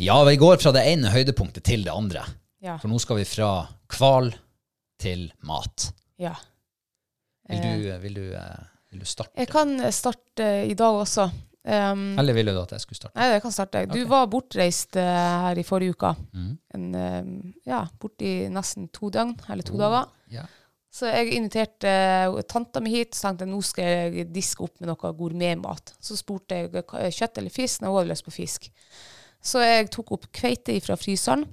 Ja, 0.00 0.24
vi 0.24 0.36
går 0.40 0.56
fra 0.62 0.72
det 0.74 0.84
ene 0.88 1.10
høydepunktet 1.12 1.64
til 1.68 1.84
det 1.84 1.92
andre. 1.92 2.24
Ja. 2.62 2.78
For 2.78 2.88
nå 2.88 2.98
skal 3.02 3.18
vi 3.20 3.26
fra 3.28 3.50
hval 3.98 4.32
til 5.02 5.28
mat. 5.48 5.92
ja. 6.22 6.34
Vil 7.52 7.58
du, 7.60 7.88
vil 8.00 8.14
du, 8.16 8.26
eh, 8.38 8.60
vil 8.92 9.00
du 9.02 9.04
starte? 9.04 9.34
Jeg 9.36 9.48
kan 9.50 9.74
starte 9.92 10.46
i 10.64 10.74
dag 10.78 10.94
også. 11.02 11.26
Um, 11.62 12.14
Eller 12.18 12.32
vil 12.32 12.48
du 12.48 12.56
at 12.62 12.70
jeg 12.72 12.80
skulle 12.80 12.96
starte? 12.96 13.12
Nei, 13.18 13.26
jeg 13.34 13.42
kan 13.44 13.52
starte. 13.52 13.82
Du 13.90 13.98
okay. 13.98 14.08
var 14.08 14.30
bortreist 14.30 14.96
uh, 14.96 15.10
her 15.48 15.58
i 15.60 15.64
forrige 15.66 15.92
uke. 15.92 16.14
Mm. 16.32 16.54
En, 16.78 16.86
uh, 16.96 17.50
ja, 17.68 17.82
borti 18.00 18.30
nesten 18.50 18.88
to 18.94 19.10
døgn, 19.12 19.34
eller 19.50 19.66
to 19.68 19.74
Oh. 19.74 19.82
dager. 19.82 20.08
Yeah. 20.32 20.48
Så 20.92 21.10
jeg 21.10 21.34
inviterte 21.36 21.92
uh, 22.32 22.40
tanta 22.48 22.80
mi 22.80 22.94
hit, 22.94 23.14
så 23.14 23.28
tenkte 23.28 23.44
jeg 23.46 23.52
nå 23.52 23.60
skal 23.68 23.90
jeg 23.90 24.26
diske 24.32 24.64
opp 24.64 24.80
med 24.80 24.90
noe 24.94 25.12
gourmetmat. 25.18 25.94
Så 26.00 26.16
spurte 26.16 26.62
jeg 26.62 26.72
eh, 26.72 27.10
kjøtt 27.12 27.42
eller 27.42 27.52
fisk, 27.52 27.82
når 27.82 27.90
hun 27.92 28.00
hadde 28.00 28.12
lyst 28.14 28.26
på 28.30 28.34
fisk. 28.38 28.70
Så 29.42 29.62
jeg 29.64 29.90
tok 29.94 30.12
opp 30.14 30.28
kveite 30.34 30.76
fra 30.84 30.96
fryseren. 30.98 31.46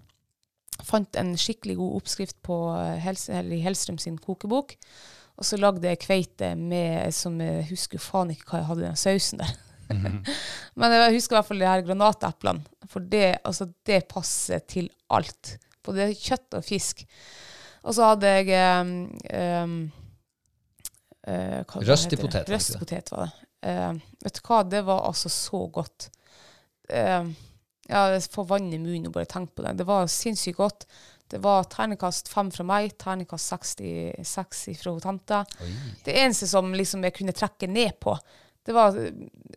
Fant 0.85 1.17
en 1.19 1.33
skikkelig 1.37 1.75
god 1.79 1.95
oppskrift 1.99 2.37
på 2.45 2.59
eh, 2.77 2.99
Helse, 3.03 3.41
Hellstrøm 3.65 3.97
sin 4.01 4.19
kokebok. 4.21 4.75
Og 5.39 5.47
så 5.47 5.57
lagde 5.59 5.87
jeg 5.87 6.01
kveite 6.03 6.51
med 6.59 7.13
som 7.15 7.39
Jeg 7.41 7.69
husker 7.69 8.01
faen 8.03 8.33
ikke 8.33 8.51
hva 8.51 8.61
jeg 8.61 8.69
hadde 8.69 8.83
i 8.83 8.87
den 8.89 8.99
sausen 8.99 9.41
der. 9.41 9.53
Men 10.79 10.93
jeg 10.93 11.15
husker 11.15 11.35
i 11.35 11.39
hvert 11.39 11.47
fall 11.49 11.63
de 11.63 11.69
her 11.69 11.85
granateplene. 11.87 12.87
For 12.91 13.05
det, 13.11 13.39
altså, 13.47 13.69
det 13.87 14.03
passer 14.11 14.61
til 14.69 14.89
alt. 15.15 15.55
Både 15.85 16.11
kjøtt 16.13 16.59
og 16.59 16.65
fisk. 16.67 17.05
Og 17.87 17.95
så 17.95 18.11
hadde 18.11 18.33
jeg 18.35 18.83
um, 18.83 18.93
uh, 19.31 19.73
eh, 21.23 21.59
hva- 21.63 21.79
hva 21.79 21.85
Røstig 21.87 22.19
potet, 22.19 23.13
var 23.13 23.29
det 23.31 23.45
Uh. 23.59 23.69
Eh, 23.69 23.95
vet 24.23 24.37
du 24.37 24.41
hva, 24.47 24.61
det 24.63 24.79
var 24.87 25.01
altså 25.09 25.27
så 25.27 25.65
godt. 25.67 26.05
Eh, 26.87 27.25
ja, 27.27 27.48
jeg 27.89 28.21
får 28.33 28.47
vann 28.51 28.71
i 28.73 28.77
munnen 28.81 29.07
og 29.09 29.15
bare 29.17 29.25
tenke 29.29 29.55
på 29.57 29.65
det. 29.65 29.75
Det 29.81 29.85
var 29.89 30.07
sinnssykt 30.11 30.57
godt. 30.59 30.85
Det 31.29 31.39
var 31.43 31.63
terningkast 31.69 32.29
fem 32.31 32.49
fra 32.53 32.63
meg, 32.65 32.95
terningkast 33.01 33.51
66 33.53 34.77
fra 34.81 34.93
tante. 35.03 35.43
Det 36.05 36.15
eneste 36.17 36.47
som 36.49 36.71
liksom 36.73 37.03
jeg 37.05 37.13
kunne 37.19 37.35
trekke 37.37 37.69
ned 37.69 37.99
på, 38.01 38.15
det 38.65 38.73
var 38.75 38.97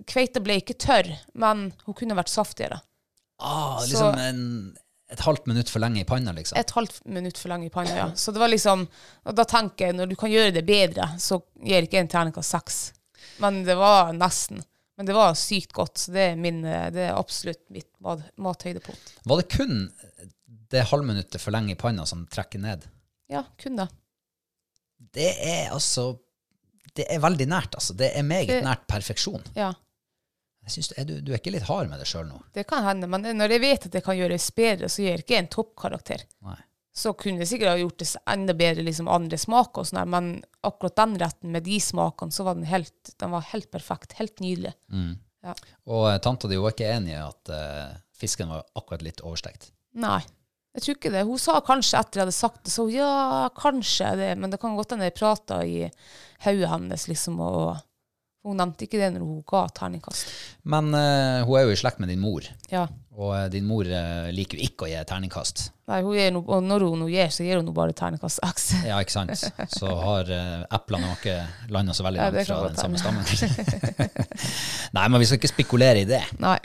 Kveita 0.09 0.41
ble 0.45 0.59
ikke 0.61 0.77
tørr, 0.81 1.09
men 1.35 1.71
hun 1.87 1.95
kunne 1.99 2.17
vært 2.17 2.33
saftigere. 2.33 2.81
Ah, 3.41 3.79
Så- 3.81 3.89
liksom 3.89 4.19
en, 4.19 4.77
et 5.11 5.21
halvt 5.21 5.47
minutt 5.47 5.69
for 5.69 5.81
lenge 5.81 6.01
i 6.01 6.05
panna, 6.05 6.33
liksom. 6.33 6.57
Et 6.59 6.71
halvt 6.71 7.01
minutt 7.07 7.37
for 7.39 7.49
lenge 7.49 7.67
i 7.67 7.73
panna, 7.75 7.97
ja. 7.97 8.11
Så 8.15 8.33
det 8.33 8.41
var 8.41 8.49
liksom 8.49 8.87
Og 9.27 9.35
da 9.35 9.45
tenker 9.45 9.87
jeg, 9.87 9.95
når 9.97 10.09
du 10.09 10.17
kan 10.17 10.31
gjøre 10.31 10.53
det 10.55 10.65
bedre, 10.67 11.09
så 11.19 11.41
gir 11.65 11.83
ikke 11.83 11.99
en 12.01 12.09
terningkast 12.09 12.51
seks. 12.51 12.93
Men 13.41 13.65
det 13.65 13.77
var 13.77 14.13
nesten. 14.13 14.63
Men 15.03 15.09
det 15.11 15.15
var 15.19 15.33
sykt 15.35 15.73
godt, 15.75 15.99
så 15.99 16.13
det 16.15 16.21
er, 16.31 16.37
min, 16.39 16.61
det 16.63 17.09
er 17.09 17.17
absolutt 17.19 17.65
mitt 17.75 17.89
mat, 18.07 18.21
mathøydepunkt. 18.39 19.09
Var 19.27 19.41
det 19.41 19.49
kun 19.51 19.81
det 20.71 20.85
halvminuttet 20.93 21.43
for 21.43 21.51
lenge 21.51 21.75
i 21.75 21.79
panna 21.81 22.05
som 22.07 22.23
trekker 22.31 22.63
ned? 22.63 22.85
Ja, 23.33 23.43
kun 23.59 23.81
det. 23.83 23.89
Det 25.19 25.27
er 25.43 25.73
altså 25.75 26.05
Det 26.95 27.09
er 27.11 27.19
veldig 27.25 27.49
nært, 27.51 27.75
altså. 27.75 27.97
Det 27.99 28.13
er 28.15 28.23
meget 28.23 28.47
Det- 28.53 28.63
nært 28.63 28.87
perfeksjon. 28.87 29.43
Ja. 29.59 29.73
Jeg 30.63 30.71
synes, 30.77 30.93
er 30.97 31.05
du, 31.09 31.17
du 31.21 31.33
er 31.33 31.41
ikke 31.41 31.51
litt 31.57 31.67
hard 31.67 31.89
med 31.91 31.99
deg 31.99 32.07
sjøl 32.07 32.29
nå? 32.29 32.39
Det 32.55 32.67
kan 32.71 32.85
hende, 32.87 33.09
men 33.11 33.25
når 33.35 33.51
jeg 33.57 33.61
vet 33.65 33.87
at 33.89 33.93
det 33.97 34.05
kan 34.07 34.15
gjøres 34.21 34.51
bedre, 34.55 34.87
så 34.93 35.03
gir 35.03 35.17
jeg 35.17 35.25
ikke 35.25 35.39
en 35.41 35.49
toppkarakter. 35.51 36.23
Nei. 36.47 36.59
Så 36.93 37.15
kunne 37.17 37.41
jeg 37.41 37.49
sikkert 37.55 37.73
ha 37.73 37.81
gjort 37.81 38.03
det 38.03 38.09
enda 38.29 38.55
bedre, 38.57 38.85
liksom 38.85 39.09
andre 39.09 39.39
smaker 39.41 39.81
og 39.81 39.89
sånn 39.89 40.11
men 40.13 40.33
akkurat 40.67 40.99
den 41.01 41.15
retten 41.23 41.55
med 41.55 41.65
de 41.65 41.79
smakene, 41.81 42.35
så 42.35 42.45
var 42.45 42.59
den 42.59 42.69
helt, 42.69 43.15
den 43.17 43.33
var 43.33 43.47
helt 43.49 43.71
perfekt. 43.73 44.19
Helt 44.19 44.43
nydelig. 44.45 44.75
Ja. 45.43 45.55
Og 45.91 46.07
eh, 46.11 46.21
tanta 46.23 46.51
di 46.51 46.61
var 46.61 46.75
ikke 46.75 46.91
enig 46.93 47.15
i 47.17 47.23
at 47.23 47.51
uh, 47.51 47.97
fisken 48.15 48.53
var 48.53 48.67
akkurat 48.79 49.03
litt 49.03 49.23
overstekt. 49.25 49.73
Nei, 49.99 50.21
jeg 50.77 50.85
tror 50.85 50.99
ikke 50.99 51.15
det. 51.15 51.25
Hun 51.29 51.41
sa 51.41 51.57
kanskje 51.65 51.99
etter 51.99 52.21
jeg 52.21 52.27
hadde 52.27 52.37
sagt 52.37 52.61
det, 52.67 52.75
så 52.75 52.87
ja, 52.93 53.49
kanskje 53.57 54.13
det, 54.21 54.31
men 54.41 54.53
det 54.53 54.61
kan 54.63 54.77
godt 54.79 54.95
hende 54.95 55.09
jeg 55.09 55.19
prata 55.19 55.63
i 55.65 55.89
hodet 56.45 56.71
hennes, 56.73 57.09
liksom, 57.11 57.41
og 57.45 57.81
hun 58.43 58.59
nevnte 58.59 58.87
ikke 58.89 58.99
det 58.99 59.13
når 59.15 59.23
hun 59.23 59.43
ga 59.47 59.63
terningkast. 59.77 60.33
Men 60.73 60.91
uh, 60.95 61.45
hun 61.47 61.59
er 61.59 61.67
jo 61.69 61.75
i 61.75 61.79
slekt 61.79 62.03
med 62.03 62.11
din 62.11 62.23
mor, 62.23 62.47
Ja. 62.73 62.89
og 63.15 63.31
uh, 63.37 63.45
din 63.53 63.69
mor 63.69 63.87
uh, 63.87 64.31
liker 64.35 64.59
jo 64.59 64.67
ikke 64.67 64.89
å 64.89 64.91
gi 64.91 65.03
terningkast. 65.07 65.69
Nei, 65.93 66.01
no, 66.35 66.43
og 66.43 66.65
når 66.65 66.87
hun 66.89 67.05
gir, 67.11 67.31
så 67.35 67.47
gir 67.47 67.61
hun 67.61 67.69
nå 67.69 67.75
bare 67.77 67.95
terningkast 67.95 68.43
X. 68.49 68.67
Ja, 68.89 68.99
ikke 69.03 69.15
sant? 69.15 69.47
Så 69.77 69.95
har 70.03 70.31
eplene 70.73 71.15
ikke 71.15 71.39
landa 71.75 71.95
så 71.95 72.07
veldig 72.07 72.23
langt 72.23 72.51
fra 72.51 72.61
den 72.67 72.81
samme 72.81 72.99
stammen. 72.99 73.25
Nei, 74.97 75.07
men 75.07 75.21
vi 75.23 75.29
skal 75.31 75.39
ikke 75.41 75.55
spekulere 75.55 76.03
i 76.03 76.09
det. 76.09 76.25
Nei, 76.43 76.59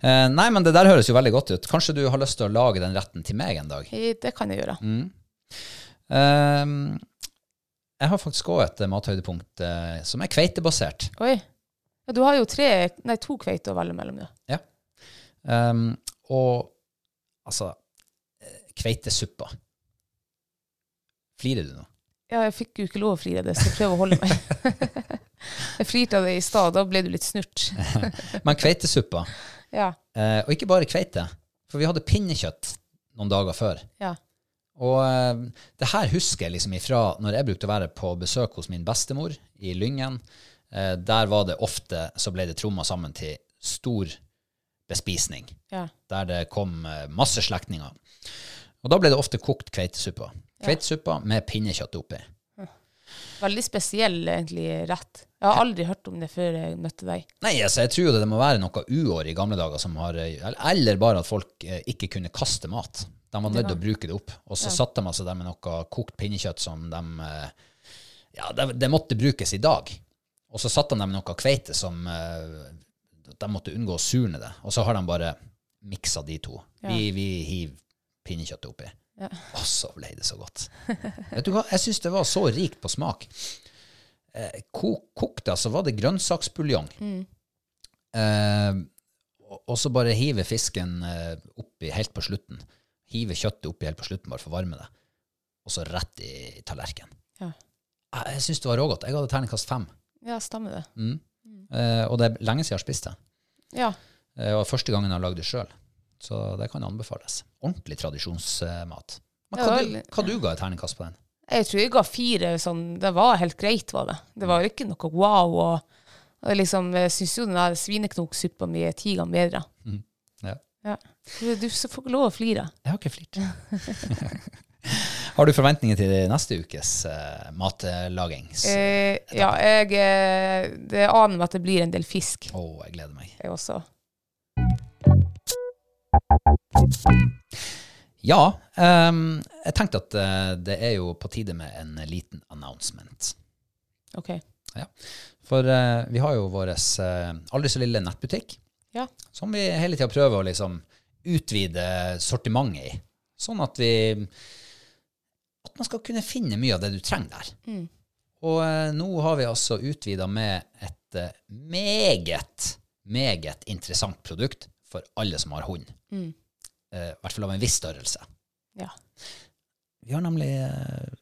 nei, 0.00 0.46
men 0.48 0.64
det 0.64 0.72
der 0.72 0.88
høres 0.88 1.08
jo 1.10 1.16
veldig 1.16 1.32
godt 1.34 1.50
ut. 1.52 1.66
Kanskje 1.68 1.96
du 1.98 2.06
har 2.08 2.20
lyst 2.20 2.38
til 2.40 2.46
å 2.48 2.54
lage 2.54 2.80
den 2.80 2.94
retten 2.96 3.24
til 3.26 3.36
meg 3.36 3.58
en 3.60 3.68
dag? 3.72 3.88
det 3.90 4.32
kan 4.36 4.52
jeg 4.52 4.62
gjøre. 4.62 4.78
Eh, 6.10 6.66
jeg 8.00 8.08
har 8.12 8.20
faktisk 8.20 8.48
òg 8.54 8.62
et 8.64 8.80
eh, 8.84 8.88
mathøydepunkt 8.90 9.62
eh, 9.66 10.00
som 10.08 10.22
er 10.24 10.30
kveitebasert. 10.32 11.10
Oi. 11.24 11.34
Ja, 12.08 12.14
du 12.16 12.22
har 12.24 12.38
jo 12.38 12.46
tre, 12.48 12.68
nei, 13.06 13.16
to 13.22 13.36
kveiter 13.40 13.74
å 13.74 13.78
velge 13.78 13.94
mellom, 13.96 14.18
ja. 14.22 14.28
Ja. 14.50 14.60
Um, 15.70 15.92
og 16.32 16.70
altså 17.48 17.70
eh, 18.42 18.56
Kveitesuppa. 18.76 19.48
Flirer 21.40 21.64
du 21.68 21.76
nå? 21.78 21.84
Ja, 22.30 22.44
jeg 22.46 22.54
fikk 22.54 22.80
jo 22.82 22.86
ikke 22.86 23.00
lov 23.02 23.16
å 23.16 23.20
flire 23.20 23.42
av 23.42 23.48
det, 23.48 23.56
så 23.58 23.66
jeg 23.68 23.76
prøver 23.78 23.94
å 23.96 24.00
holde 24.04 24.18
meg. 24.20 24.34
jeg 25.80 25.88
flirte 25.88 26.20
av 26.20 26.26
det 26.28 26.34
i 26.38 26.42
stad, 26.44 26.74
da 26.76 26.84
ble 26.86 27.02
du 27.06 27.08
litt 27.10 27.26
snurt. 27.26 27.70
Men 28.46 28.58
kveitesuppa, 28.60 29.24
Ja, 29.74 29.88
eh, 30.16 30.40
og 30.44 30.52
ikke 30.54 30.68
bare 30.70 30.88
kveite, 30.90 31.24
for 31.70 31.82
vi 31.82 31.88
hadde 31.88 32.04
pinnekjøtt 32.06 32.74
noen 33.18 33.32
dager 33.32 33.56
før. 33.56 33.82
ja. 34.02 34.14
Og 34.80 34.98
eh, 35.04 35.42
det 35.80 35.90
her 35.92 36.08
husker 36.14 36.46
jeg 36.46 36.56
liksom 36.56 36.74
ifra 36.78 37.02
når 37.20 37.36
jeg 37.36 37.48
brukte 37.50 37.68
å 37.68 37.74
være 37.74 37.90
på 37.96 38.14
besøk 38.20 38.56
hos 38.56 38.70
min 38.72 38.86
bestemor 38.86 39.34
i 39.60 39.74
Lyngen. 39.76 40.18
Eh, 40.72 40.94
der 40.96 41.28
var 41.30 41.46
det 41.48 41.58
ofte, 41.60 42.08
så 42.16 42.32
ble 42.32 42.48
det 42.48 42.56
tromma 42.60 42.86
sammen 42.86 43.14
til 43.16 43.36
stor 43.60 44.08
bespisning. 44.90 45.46
ja. 45.70 45.86
Der 46.10 46.26
det 46.26 46.40
kom 46.50 46.84
eh, 46.88 47.06
masse 47.12 47.44
slektninger. 47.44 47.92
Og 48.80 48.90
da 48.90 48.98
ble 48.98 49.12
det 49.12 49.20
ofte 49.20 49.38
kokt 49.38 49.68
kveitesuppa. 49.74 50.30
Kveitesuppa 50.64 51.20
med 51.28 51.44
pinnekjøtt 51.48 51.98
oppi. 52.00 52.18
Veldig 53.40 53.62
spesiell, 53.64 54.20
egentlig, 54.28 54.68
rett. 54.86 55.24
Jeg 55.40 55.48
har 55.48 55.60
aldri 55.60 55.84
hørt 55.88 56.08
om 56.08 56.20
det 56.22 56.28
før 56.30 56.54
jeg 56.54 56.76
møtte 56.78 57.08
deg. 57.08 57.24
Nei, 57.42 57.56
altså, 57.64 57.82
jeg 57.82 57.90
tror 57.94 58.06
jo 58.06 58.12
det 58.14 58.28
må 58.30 58.38
være 58.38 58.60
noe 58.62 58.82
uår 58.86 59.30
i 59.32 59.34
gamle 59.36 59.58
dager 59.58 59.82
som 59.82 59.96
har 59.98 60.18
Eller, 60.20 61.00
bare 61.00 61.24
at 61.24 61.28
folk 61.28 61.64
ikke 61.64 62.10
kunne 62.14 62.30
kaste 62.32 62.70
mat. 62.70 63.02
De 63.30 63.42
var 63.42 63.50
nødt 63.50 63.68
til 63.68 63.76
å 63.76 63.80
bruke 63.84 64.06
det 64.10 64.14
opp. 64.16 64.30
Og 64.50 64.58
så 64.58 64.70
satt 64.74 64.94
de 64.98 65.02
altså 65.06 65.24
der 65.24 65.34
med 65.38 65.46
noe 65.46 65.84
kokt 65.90 66.16
pinnekjøtt 66.18 66.58
som 66.58 66.88
de 66.90 67.02
eh, 67.26 67.50
Ja, 68.36 68.52
det, 68.54 68.78
det 68.78 68.88
måtte 68.90 69.16
brukes 69.18 69.52
i 69.54 69.58
dag. 69.62 69.90
Og 70.50 70.58
så 70.60 70.68
satt 70.70 70.90
de 70.90 70.98
der 70.98 71.06
med 71.06 71.14
noe 71.18 71.34
kveite 71.38 71.74
som 71.74 72.06
eh, 72.10 72.72
De 73.38 73.48
måtte 73.50 73.74
unngå 73.74 73.94
å 73.94 74.02
surne 74.02 74.38
det. 74.42 74.50
Og 74.66 74.72
så 74.74 74.82
har 74.86 74.94
de 74.98 75.04
bare 75.06 75.34
miksa 75.86 76.22
de 76.26 76.38
to. 76.42 76.58
Vi, 76.82 77.10
vi 77.16 77.28
hiver 77.46 77.76
pinnekjøttet 78.26 78.68
oppi. 78.70 78.88
Og 79.54 79.64
så 79.66 79.88
ble 79.96 80.10
det 80.16 80.24
så 80.26 80.36
godt. 80.36 80.66
Vet 81.30 81.44
du 81.46 81.52
hva, 81.54 81.62
jeg 81.70 81.80
syns 81.80 82.00
det 82.00 82.10
var 82.12 82.24
så 82.28 82.42
rikt 82.52 82.80
på 82.82 82.88
smak. 82.88 83.26
Eh, 84.34 84.60
ko- 84.72 85.06
kokt, 85.18 85.48
altså, 85.50 85.70
var 85.74 85.82
det 85.86 85.96
grønnsaksbuljong. 85.98 86.88
Eh, 88.14 88.72
og- 89.50 89.62
og 89.66 89.78
så 89.78 89.90
bare 89.92 90.14
hive 90.14 90.44
fisken 90.44 91.02
eh, 91.04 91.36
oppi 91.58 91.90
helt 91.94 92.12
på 92.14 92.22
slutten. 92.22 92.60
Hive 93.10 93.34
kjøttet 93.34 93.66
oppi 93.70 93.88
helt 93.88 93.98
på 93.98 94.06
slutten, 94.06 94.30
bare 94.30 94.38
for 94.42 94.52
å 94.52 94.56
varme 94.58 94.78
det. 94.78 94.86
Og 95.66 95.72
så 95.74 95.82
rett 95.88 96.20
i 96.24 96.60
tallerkenen. 96.66 97.16
Ja. 97.40 97.50
Jeg, 98.14 98.36
jeg 98.36 98.44
syns 98.46 98.60
det 98.62 98.70
var 98.70 98.78
rågodt. 98.80 99.06
Jeg 99.08 99.16
hadde 99.16 99.30
terningkast 99.32 99.68
fem. 99.70 99.84
Ja, 100.26 100.38
stemmer 100.42 100.78
det. 100.78 100.84
Eh, 101.70 102.04
og 102.10 102.18
det 102.20 102.26
er 102.30 102.38
lenge 102.44 102.64
siden 102.64 102.74
jeg 102.74 102.78
har 102.80 102.84
spist 102.86 103.06
det. 103.08 103.14
Ja. 103.78 103.90
Eh, 104.38 104.54
og 104.58 104.66
første 104.68 104.92
gangen 104.94 105.10
jeg 105.10 105.16
har 105.18 105.24
lagd 105.24 105.38
det 105.40 105.46
sjøl. 105.48 105.70
Så 106.20 106.36
det 106.60 106.68
kan 106.72 106.84
anbefales. 106.84 107.42
Ordentlig 107.64 107.96
tradisjonsmat. 108.02 109.20
Men 109.50 109.58
Ja, 109.62 109.66
hva, 109.66 109.76
vel- 109.80 109.92
du, 109.96 110.00
hva 110.14 110.24
du 110.26 110.34
ga 110.42 110.52
i 110.54 110.60
terningkast 110.60 110.98
på 110.98 111.06
den? 111.08 111.16
Jeg 111.50 111.66
tror 111.66 111.80
jeg 111.82 111.90
ga 111.90 112.02
fire 112.06 112.50
sånn 112.62 112.82
Det 113.02 113.10
var 113.16 113.40
helt 113.40 113.56
greit, 113.58 113.90
var 113.92 114.04
det. 114.06 114.14
Det 114.38 114.46
var 114.46 114.62
ikke 114.68 114.86
noe 114.86 115.08
wow. 115.10 115.56
Og, 115.64 115.96
og 116.46 116.54
liksom, 116.56 116.92
jeg 116.94 117.10
syns 117.10 117.32
jo 117.40 117.46
den 117.48 117.58
der 117.58 117.74
svineknoksuppa 117.74 118.68
mi 118.70 118.84
er 118.86 118.94
ti 118.94 119.16
ganger 119.18 119.32
bedre. 119.34 119.64
Ja. 119.88 119.98
Ja. 120.86 120.96
Du, 121.40 121.54
du 121.60 121.68
får 121.68 122.02
ikke 122.02 122.12
lov 122.12 122.26
å 122.28 122.32
flire. 122.34 122.66
Jeg 122.84 122.92
har 122.92 122.98
ikke 122.98 123.12
flirt. 123.12 123.40
har 125.36 125.46
du 125.48 125.52
forventninger 125.56 125.98
til 126.00 126.14
neste 126.30 126.60
ukes 126.62 126.92
uh, 127.10 127.50
matlaging? 127.56 128.48
Eh, 128.72 129.20
ja, 129.36 129.52
jeg 129.60 129.92
eh, 130.00 130.70
Det 130.90 131.04
aner 131.08 131.36
meg 131.36 131.48
at 131.50 131.58
det 131.58 131.64
blir 131.66 131.84
en 131.84 131.92
del 131.92 132.06
fisk, 132.08 132.48
jeg 132.52 132.94
gleder 132.96 133.12
meg. 133.12 133.32
jeg 133.42 133.52
også. 133.52 133.82
Ja, 138.20 138.40
um, 138.76 139.40
jeg 139.64 139.76
tenkte 139.76 140.00
at 140.02 140.16
eh, 140.18 140.52
det 140.60 140.76
er 140.84 140.96
jo 140.98 141.14
på 141.16 141.30
tide 141.32 141.54
med 141.56 141.72
en 141.80 141.94
liten 142.08 142.42
announcement. 142.52 143.30
OK. 144.18 144.34
Ja. 144.76 144.86
For 145.46 145.64
uh, 145.66 146.04
vi 146.12 146.20
har 146.22 146.36
jo 146.36 146.50
vår 146.52 146.74
eh, 146.74 147.30
aldri 147.56 147.70
så 147.72 147.80
lille 147.82 148.02
nettbutikk, 148.04 148.58
Ja. 148.92 149.04
som 149.30 149.52
vi 149.54 149.60
hele 149.70 149.96
tida 149.96 150.08
prøver 150.10 150.40
å 150.40 150.46
liksom 150.48 150.80
utvide 151.30 151.84
sortimentet 152.22 152.88
i. 152.90 153.00
Sånn 153.40 153.60
at 153.62 153.78
vi 153.80 153.90
At 155.64 155.76
man 155.76 155.84
skal 155.86 156.00
kunne 156.04 156.22
finne 156.24 156.56
mye 156.58 156.74
av 156.74 156.80
det 156.82 156.88
du 156.94 157.00
trenger 157.04 157.28
der. 157.36 157.50
Og 158.48 158.62
eh, 158.64 158.90
nå 158.96 159.08
har 159.20 159.36
vi 159.36 159.44
altså 159.44 159.76
utvida 159.84 160.26
med 160.26 160.64
et 160.80 161.18
eh, 161.20 161.34
meget, 161.52 162.70
meget 163.04 163.66
interessant 163.68 164.22
produkt 164.24 164.70
for 164.88 165.04
alle 165.20 165.38
som 165.38 165.52
har 165.52 165.68
hund. 165.68 165.84
Eh, 166.10 167.10
I 167.12 167.18
hvert 167.20 167.36
fall 167.36 167.44
av 167.44 167.52
en 167.54 167.60
viss 167.60 167.76
størrelse. 167.76 168.24
Ja. 168.80 168.88
Vi 170.00 170.16
har 170.16 170.24
nemlig 170.24 170.48
eh, 170.64 171.12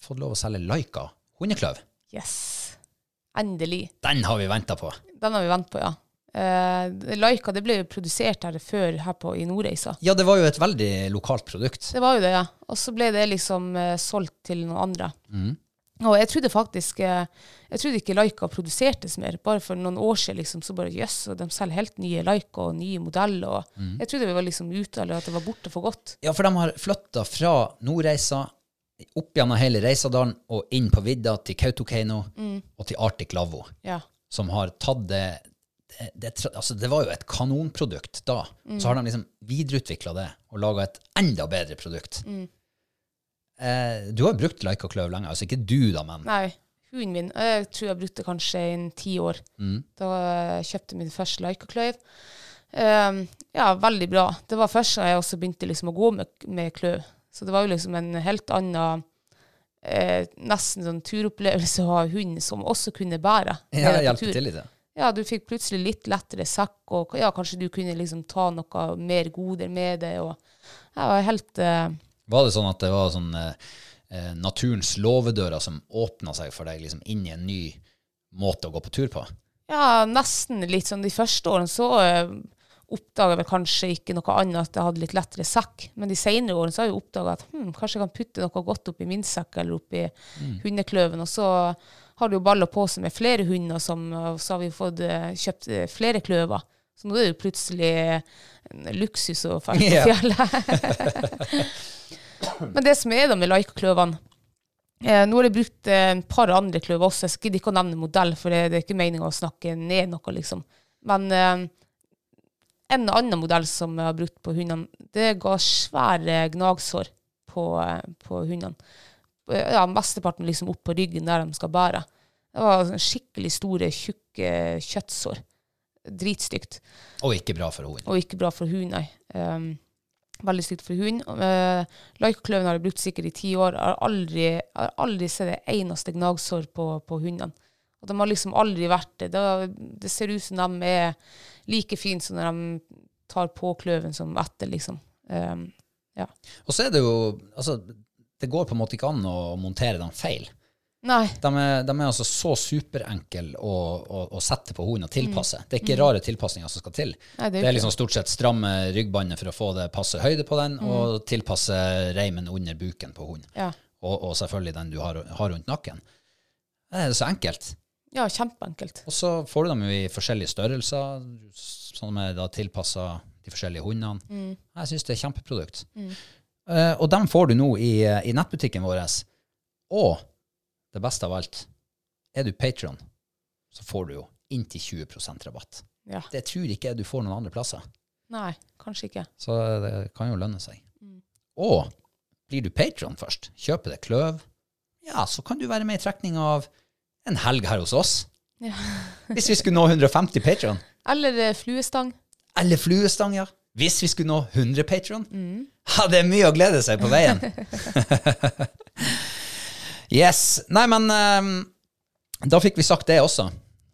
fått 0.00 0.22
lov 0.22 0.36
å 0.36 0.38
selge 0.38 0.62
Laika 0.62 1.08
hundekløv. 1.42 1.82
Yes. 2.14 2.36
Endelig. 3.36 3.88
Den 4.02 4.22
har 4.24 4.38
vi 4.38 4.46
venta 4.50 4.78
på. 4.78 4.94
Den 5.18 5.34
har 5.34 5.42
vi 5.42 5.50
ventet 5.50 5.74
på, 5.74 5.82
ja. 5.82 5.90
Eh, 6.34 7.16
Laika 7.16 7.52
det 7.56 7.62
ble 7.64 7.78
jo 7.80 7.86
produsert 7.88 8.44
her 8.44 8.58
før 8.62 8.98
her 9.04 9.16
på, 9.16 9.32
i 9.38 9.46
Nordreisa. 9.48 9.94
Ja, 10.04 10.14
det 10.14 10.26
var 10.28 10.38
jo 10.40 10.44
et 10.48 10.60
veldig 10.60 10.90
lokalt 11.14 11.46
produkt. 11.48 11.88
Det 11.94 12.02
var 12.04 12.18
jo 12.18 12.24
det, 12.26 12.34
ja. 12.34 12.44
Og 12.68 12.76
så 12.78 12.92
ble 12.92 13.08
det 13.14 13.24
liksom 13.30 13.70
uh, 13.78 13.94
solgt 14.00 14.34
til 14.50 14.66
noen 14.66 14.82
andre. 14.90 15.08
Og 16.06 16.12
jeg 16.14 16.28
trodde 16.30 16.50
faktisk 16.52 17.00
uh, 17.02 17.24
Jeg 17.72 17.80
trodde 17.82 17.98
ikke 17.98 18.14
Laika 18.14 18.46
produsertes 18.52 19.16
mer. 19.18 19.38
Bare 19.42 19.58
for 19.64 19.74
noen 19.80 19.96
år 19.98 20.20
siden 20.20 20.38
liksom, 20.42 20.62
så 20.62 20.76
bare 20.76 20.92
jøss, 20.94 21.16
og 21.32 21.40
de 21.40 21.48
selger 21.50 21.80
helt 21.80 21.96
nye 21.98 22.22
Laika 22.26 22.68
og 22.68 22.76
nye 22.78 23.00
modeller. 23.02 23.48
Og 23.64 23.88
Jeg 23.98 24.12
trodde 24.12 24.28
vi 24.28 24.36
var 24.36 24.46
liksom 24.46 24.70
ute, 24.70 25.00
eller 25.02 25.18
at 25.18 25.26
det 25.26 25.34
var 25.34 25.46
borte 25.48 25.72
for 25.72 25.88
godt. 25.88 26.18
Ja, 26.22 26.36
for 26.36 26.46
de 26.46 26.52
har 26.60 26.76
flytta 26.78 27.24
fra 27.26 27.54
Nordreisa, 27.88 28.44
opp 29.18 29.36
gjennom 29.38 29.58
hele 29.58 29.80
Reisadalen 29.82 30.32
og 30.50 30.72
inn 30.74 30.88
på 30.90 31.02
vidda 31.06 31.36
til 31.46 31.54
Kautokeino 31.58 32.16
og 32.36 32.86
til 32.88 32.98
Arctic 32.98 33.32
Lavvo, 33.36 33.64
Ja. 33.86 34.00
som 34.30 34.50
har 34.50 34.72
tatt 34.78 35.04
det 35.08 35.26
det, 36.14 36.30
altså 36.52 36.76
det 36.78 36.90
var 36.92 37.06
jo 37.06 37.10
et 37.14 37.26
kanonprodukt 37.30 38.22
da. 38.28 38.44
Så 38.78 38.88
har 38.88 38.98
de 38.98 39.04
liksom 39.08 39.26
videreutvikla 39.48 40.14
det 40.16 40.28
og 40.52 40.62
laga 40.62 40.86
et 40.86 41.00
enda 41.18 41.48
bedre 41.50 41.78
produkt. 41.80 42.22
Eh, 43.58 44.08
du 44.14 44.22
har 44.28 44.38
brukt 44.38 44.62
Laika 44.62 44.90
kløv 44.90 45.10
lenge, 45.10 45.30
altså 45.30 45.48
ikke 45.48 45.58
du, 45.66 45.90
da, 45.94 46.04
men 46.06 46.22
Nei, 46.28 46.52
hunden 46.94 47.14
min 47.16 47.30
Jeg 47.34 47.66
tror 47.74 47.88
jeg 47.88 48.00
brukte 48.04 48.26
kanskje 48.26 48.62
i 48.62 48.74
en 48.76 48.90
ti 48.94 49.16
år. 49.22 49.40
Da 49.98 50.12
jeg 50.60 50.70
kjøpte 50.72 51.00
min 51.00 51.14
første 51.14 51.44
Laika 51.44 51.70
Kløv. 51.70 51.98
Um, 52.68 53.22
ja, 53.56 53.72
veldig 53.80 54.08
bra. 54.12 54.28
Det 54.46 54.58
var 54.60 54.68
først 54.70 55.00
da 55.00 55.08
jeg 55.08 55.20
også 55.22 55.38
begynte 55.40 55.68
liksom 55.70 55.90
å 55.90 55.96
gå 55.96 56.10
med, 56.20 56.30
med 56.52 56.74
kløv. 56.76 57.00
Så 57.32 57.46
det 57.48 57.54
var 57.54 57.64
jo 57.64 57.72
liksom 57.72 57.94
en 57.96 58.12
helt 58.22 58.50
annen 58.50 59.04
eh, 59.86 60.26
Nesten 60.36 60.84
sånn 60.84 61.00
turopplevelse 61.06 61.84
å 61.84 61.92
ha 61.94 62.02
hund 62.12 62.40
som 62.44 62.64
også 62.66 62.92
kunne 62.96 63.20
bære. 63.22 63.56
ja, 64.04 64.14
tur. 64.18 64.32
til 64.32 64.46
litt. 64.48 64.58
Ja. 64.60 64.66
Ja, 64.98 65.12
du 65.14 65.20
fikk 65.22 65.46
plutselig 65.46 65.78
litt 65.84 66.08
lettere 66.10 66.42
sekk, 66.48 66.80
og 66.96 67.14
ja, 67.18 67.30
kanskje 67.34 67.60
du 67.60 67.68
kunne 67.70 67.94
liksom 67.94 68.24
ta 68.26 68.48
noe 68.50 68.86
mer 68.98 69.30
goder 69.30 69.70
med 69.70 70.02
det. 70.02 70.16
Og 70.24 70.32
jeg 70.34 71.10
var 71.12 71.26
helt 71.28 71.60
eh, 71.62 71.84
Var 72.28 72.46
det 72.46 72.54
sånn 72.56 72.70
at 72.70 72.80
det 72.82 72.90
var 72.90 73.12
sånn 73.14 73.28
eh, 73.38 73.68
eh, 74.10 74.32
naturens 74.34 74.96
låvedører 74.98 75.62
som 75.62 75.78
åpna 75.88 76.34
seg 76.34 76.50
for 76.54 76.66
deg 76.66 76.82
liksom 76.82 77.04
inn 77.06 77.22
i 77.28 77.34
en 77.36 77.46
ny 77.46 77.62
måte 78.42 78.66
å 78.66 78.74
gå 78.74 78.82
på 78.82 78.94
tur 78.98 79.12
på? 79.12 79.22
Ja, 79.70 80.02
nesten 80.08 80.66
litt 80.66 80.90
sånn 80.90 81.04
de 81.04 81.12
første 81.12 81.52
årene 81.52 81.70
så 81.70 81.88
uh, 82.00 82.30
oppdaga 82.88 83.34
jeg 83.34 83.40
vel 83.42 83.48
kanskje 83.50 83.90
ikke 83.92 84.14
noe 84.16 84.36
annet 84.40 84.62
at 84.62 84.78
jeg 84.80 84.86
hadde 84.86 85.02
litt 85.02 85.14
lettere 85.14 85.44
sekk. 85.46 85.90
Men 86.00 86.10
de 86.10 86.16
senere 86.18 86.56
årene 86.56 86.74
så 86.74 86.82
har 86.82 86.88
jeg 86.88 86.98
oppdaga 86.98 87.36
at 87.36 87.46
hm, 87.52 87.70
kanskje 87.76 87.98
jeg 87.98 88.04
kan 88.04 88.14
putte 88.16 88.44
noe 88.46 88.66
godt 88.72 88.92
oppi 88.94 89.08
min 89.10 89.24
sekk 89.28 89.60
eller 89.60 89.76
oppi 89.76 90.06
hundekløven. 90.64 91.22
Og 91.22 91.28
så 91.28 91.48
har 92.18 92.28
du 92.28 92.36
baller 92.38 92.44
balla 92.44 92.66
på 92.66 92.86
seg 92.90 93.04
med 93.04 93.14
flere 93.14 93.46
hunder, 93.46 93.78
som, 93.82 94.08
og 94.12 94.40
så 94.42 94.56
har 94.56 94.64
vi 94.64 94.70
fått 94.74 95.00
eh, 95.06 95.30
kjøpt 95.38 95.68
eh, 95.70 95.86
flere 95.90 96.22
kløver. 96.24 96.64
Så 96.98 97.06
nå 97.06 97.14
er 97.14 97.28
det 97.28 97.32
jo 97.32 97.42
plutselig 97.44 97.90
en 97.94 98.88
luksus 98.98 99.44
å 99.46 99.60
dra 99.60 99.60
på 99.62 99.76
fjellet. 99.78 100.40
Men 102.74 102.82
det 102.82 102.96
som 102.98 103.14
er 103.14 103.30
da 103.30 103.36
med 103.38 103.50
Laika-kløvene 103.50 104.18
eh, 105.04 105.24
Nå 105.28 105.38
har 105.38 105.48
jeg 105.48 105.56
brukt 105.56 105.90
eh, 105.90 106.10
en 106.16 106.24
par 106.26 106.50
andre 106.54 106.82
kløver 106.82 107.06
også. 107.06 107.28
Jeg 107.28 107.44
gidder 107.44 107.60
ikke 107.60 107.72
å 107.72 107.78
nevne 107.78 107.98
modell, 108.00 108.34
for 108.38 108.54
det, 108.54 108.68
det 108.72 108.80
er 108.80 108.86
ikke 108.86 108.98
meninga 108.98 109.28
å 109.28 109.34
snakke 109.34 109.76
ned 109.78 110.10
noe, 110.14 110.34
liksom. 110.34 110.64
Men 111.06 111.28
eh, 111.30 111.66
en 112.94 113.10
annen 113.12 113.38
modell 113.40 113.66
som 113.68 113.94
jeg 113.98 114.08
har 114.08 114.16
brukt 114.16 114.38
på 114.42 114.56
hundene, 114.56 114.88
det 115.14 115.36
ga 115.42 115.54
svære 115.60 116.46
gnagsår 116.54 117.12
på, 117.52 117.68
eh, 117.84 118.02
på 118.26 118.42
hundene. 118.48 118.74
Eh, 119.50 119.72
Ja, 119.74 119.86
mesteparten 119.86 120.46
liksom 120.46 120.70
opp 120.72 120.82
på 120.84 120.96
ryggen 120.96 121.28
der 121.28 121.44
de 121.44 121.56
skal 121.56 121.72
bære. 121.72 122.04
Det 122.54 122.64
var 122.64 122.90
skikkelig 122.98 123.52
store, 123.54 123.90
tjukke 123.92 124.52
kjøttsår. 124.82 125.42
Dritstygt. 126.08 126.80
Og 127.26 127.34
ikke 127.36 127.54
bra 127.58 127.68
for 127.74 127.84
hunden. 127.84 128.06
Og 128.08 128.18
ikke 128.20 128.38
bra 128.40 128.50
for 128.54 128.70
hunden, 128.70 128.94
nei. 128.96 129.04
Um, 129.36 129.68
veldig 130.46 130.64
stygt 130.64 130.84
for 130.86 130.96
hunden. 130.96 131.20
Uh, 131.28 131.84
Laikakløven 132.22 132.68
har 132.68 132.78
jeg 132.78 132.84
brukt 132.86 133.02
sikkert 133.02 133.28
i 133.28 133.34
ti 133.36 133.52
år. 133.58 133.76
Jeg 133.76 133.84
har 133.84 133.98
aldri, 134.08 134.46
har 134.78 134.94
aldri 135.04 135.28
sett 135.32 135.52
det 135.52 135.58
eneste 135.74 136.14
gnagsår 136.16 136.70
på, 136.72 136.88
på 137.04 137.20
hundene. 137.20 137.52
Og 137.98 138.08
de 138.08 138.16
har 138.20 138.30
liksom 138.30 138.54
aldri 138.56 138.88
vært 138.90 139.12
det. 139.20 139.32
Det, 139.34 139.44
det 140.04 140.10
ser 140.12 140.30
ut 140.30 140.42
som 140.42 140.60
de 140.78 140.86
er 140.88 141.16
like 141.68 141.98
fine 141.98 142.22
som 142.24 142.38
når 142.38 142.52
de 142.54 142.98
tar 143.28 143.50
på 143.52 143.74
kløven 143.82 144.14
som 144.16 144.36
etter, 144.40 144.70
liksom. 144.70 145.00
Um, 145.28 145.66
ja. 146.16 146.26
Og 146.64 146.72
så 146.72 146.86
er 146.86 146.94
det 146.94 147.02
jo 147.04 147.10
Altså, 147.52 147.76
det 148.40 148.50
går 148.52 148.64
på 148.68 148.76
en 148.76 148.80
måte 148.80 148.96
ikke 148.98 149.10
an 149.10 149.24
å 149.26 149.56
montere 149.60 149.98
dem 150.00 150.10
feil. 150.14 150.46
Nei. 151.06 151.28
De 151.38 151.50
er, 151.54 151.84
de 151.86 151.94
er 151.94 152.08
altså 152.08 152.24
så 152.26 152.56
superenkle 152.58 153.54
å, 153.62 153.74
å, 154.02 154.22
å 154.34 154.40
sette 154.42 154.74
på 154.74 154.82
hunden 154.82 155.06
og 155.06 155.12
tilpasse. 155.14 155.60
Det 155.68 155.78
er 155.78 155.82
ikke 155.84 155.98
rare 156.00 156.22
tilpasninger 156.24 156.70
som 156.72 156.82
skal 156.82 156.94
til. 156.96 157.12
Mm. 157.14 157.26
Nei, 157.38 157.50
det 157.50 157.60
er 157.60 157.62
det 157.62 157.68
er 157.70 157.76
liksom 157.76 157.92
stort 157.94 158.16
sett 158.16 158.30
stramme 158.32 158.72
ryggbåndet 158.96 159.38
for 159.38 159.52
å 159.52 159.54
få 159.54 159.68
det 159.78 159.86
passe 159.94 160.18
høyde 160.22 160.46
på 160.48 160.58
den, 160.58 160.74
og 160.82 161.20
tilpasse 161.30 161.78
reimen 162.18 162.50
under 162.50 162.74
buken 162.80 163.14
på 163.14 163.28
hunden. 163.30 163.46
Ja. 163.54 163.70
Og, 164.02 164.16
og 164.30 164.34
selvfølgelig 164.38 164.74
den 164.74 164.90
du 164.94 164.98
har, 165.02 165.20
har 165.38 165.54
rundt 165.54 165.70
nakken. 165.70 166.02
Det 166.90 167.04
er 167.04 167.14
så 167.14 167.28
enkelt. 167.30 167.72
ja, 168.16 168.26
kjempeenkelt. 168.32 169.04
Og 169.06 169.14
så 169.14 169.32
får 169.46 169.66
du 169.66 169.72
dem 169.74 169.86
jo 169.86 169.94
i 169.94 170.04
forskjellige 170.12 170.50
størrelser, 170.54 171.24
sånn 171.54 172.18
at 172.22 172.34
de 172.38 172.42
er 172.42 172.54
tilpassa 172.58 173.06
de 173.44 173.52
forskjellige 173.54 173.84
hundene. 173.86 174.50
Jeg 174.82 174.90
syns 174.92 175.06
det 175.08 175.14
er 175.14 175.22
kjempeprodukt. 175.22 175.84
Eh, 175.98 176.22
og 176.68 177.06
dem 177.08 177.28
får 177.30 177.50
du 177.50 177.54
nå 177.56 177.68
i, 177.80 177.92
i 178.04 178.34
nettbutikken 178.36 178.84
vår. 178.84 179.00
Og 179.96 180.18
det 180.92 181.00
beste 181.00 181.28
av 181.28 181.36
alt, 181.38 181.62
er 182.36 182.44
du 182.44 182.52
patron, 182.52 182.98
så 183.72 183.86
får 183.88 184.08
du 184.08 184.12
jo 184.18 184.24
inntil 184.52 185.06
20% 185.06 185.46
rabatt. 185.48 185.82
Ja. 186.08 186.20
Det 186.32 186.44
tror 186.48 186.68
ikke 186.68 186.90
jeg 186.90 187.00
du 187.00 187.06
får 187.08 187.24
noen 187.24 187.38
andre 187.38 187.52
plasser. 187.52 187.80
Nei, 188.32 188.52
kanskje 188.80 189.08
ikke. 189.08 189.24
Så 189.40 189.56
det 189.84 189.92
kan 190.16 190.28
jo 190.32 190.36
lønne 190.40 190.60
seg. 190.60 190.80
Og 191.58 191.88
blir 192.48 192.64
du 192.64 192.70
patron 192.72 193.16
først, 193.18 193.50
kjøper 193.58 193.96
deg 193.96 194.04
kløv, 194.04 194.44
ja, 195.08 195.24
så 195.26 195.42
kan 195.42 195.58
du 195.58 195.68
være 195.68 195.86
med 195.88 195.98
i 195.98 196.02
trekning 196.02 196.36
av 196.40 196.66
en 197.28 197.38
helg 197.44 197.66
her 197.68 197.80
hos 197.82 197.94
oss. 197.96 198.12
Ja. 198.62 198.74
Hvis 199.30 199.48
vi 199.52 199.56
skulle 199.58 199.76
nå 199.76 199.86
150 199.88 200.42
patron. 200.44 200.80
Eller 201.08 201.36
eh, 201.48 201.54
fluestang. 201.56 202.10
Eller 202.58 202.80
fluestang, 202.80 203.36
ja. 203.38 203.46
Hvis 203.78 204.00
vi 204.02 204.08
skulle 204.10 204.28
nå 204.32 204.40
100 204.52 204.84
patron. 204.88 205.24
Ja, 205.96 206.06
det 206.10 206.20
er 206.22 206.28
mye 206.28 206.48
å 206.48 206.54
glede 206.54 206.80
seg 206.82 206.98
på 207.00 207.10
veien. 207.12 207.38
yes. 210.20 210.60
Nei, 210.74 210.84
men 210.90 211.06
um, 211.12 211.50
da 212.50 212.60
fikk 212.62 212.78
vi 212.80 212.86
sagt 212.86 213.08
det 213.10 213.20
også. 213.22 213.48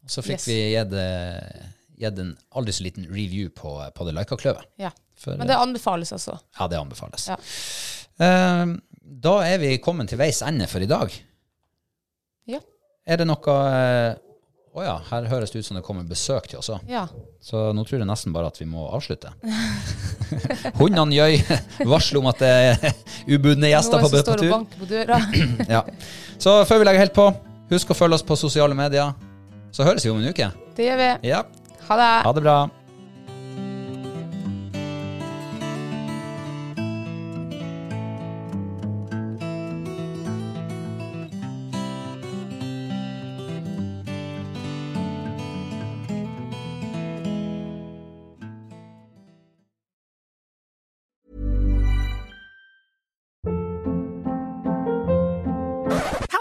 Så 0.09 0.25
fikk 0.25 0.41
Yes. 0.41 0.49
vi 0.49 0.59
gitt, 0.75 0.93
eh, 1.01 2.09
en 2.09 2.35
aldri 2.53 2.73
så 2.77 2.85
liten 2.85 3.07
review 3.09 3.49
på, 3.57 3.77
på 3.95 4.05
det 4.09 4.13
Laika-kløvet. 4.17 4.67
Ja. 4.81 4.91
For, 5.17 5.37
Men 5.39 5.49
det 5.49 5.57
anbefales 5.57 6.13
altså. 6.13 6.35
Ja, 6.59 6.67
det 6.69 6.77
anbefales. 6.81 7.29
Ja. 7.31 7.39
Ehm, 8.25 8.75
da 9.01 9.39
er 9.47 9.61
vi 9.63 9.77
kommet 9.83 10.11
til 10.11 10.19
veis 10.21 10.43
ende 10.45 10.67
for 10.69 10.85
i 10.85 10.89
dag. 10.91 11.15
Ja. 12.51 12.61
Er 13.07 13.21
det 13.21 13.29
noe 13.31 13.55
eh, 13.71 14.17
Å 14.75 14.83
ja, 14.83 14.95
her 15.07 15.29
høres 15.31 15.53
det 15.55 15.61
ut 15.63 15.67
som 15.69 15.77
det 15.79 15.85
kommer 15.87 16.03
besøk 16.09 16.49
til 16.51 16.59
oss 16.59 16.71
òg. 16.75 16.81
ja. 16.91 17.05
Så 17.45 17.61
nå 17.77 17.83
tror 17.85 18.01
jeg 18.01 18.09
nesten 18.09 18.33
bare 18.35 18.49
at 18.49 18.57
vi 18.59 18.65
må 18.67 18.87
avslutte. 18.97 19.31
Hundene 20.81 21.13
gjøy 21.15 21.37
varsler 21.87 22.23
om 22.23 22.29
at 22.31 22.41
det 22.41 22.49
er 22.51 22.95
ubudne 23.29 23.69
gjester 23.71 24.01
Noen 24.01 24.07
på, 24.07 24.11
som 24.15 24.25
står 24.25 24.45
og 24.47 24.55
banker 24.55 24.81
på 24.81 24.89
døra. 24.91 25.19
Ja. 25.77 25.83
Så 26.41 26.57
før 26.67 26.81
vi 26.83 26.89
legger 26.89 27.05
helt 27.05 27.15
på, 27.17 27.29
husk 27.71 27.93
å 27.93 27.97
følge 27.99 28.19
oss 28.19 28.25
på 28.27 28.37
sosiale 28.41 28.75
medier. 28.79 29.13
Så 29.75 29.85
høres 29.87 30.05
vi 30.07 30.11
om 30.15 30.19
en 30.23 30.33
uke. 30.33 30.49
Det 30.75 30.89
gjør 30.89 30.99
vi. 31.03 31.11
Ja, 31.31 31.45
Ha 31.89 31.97
det. 32.01 32.11
ha 32.25 32.33
det 32.33 32.43
bra. 32.49 32.57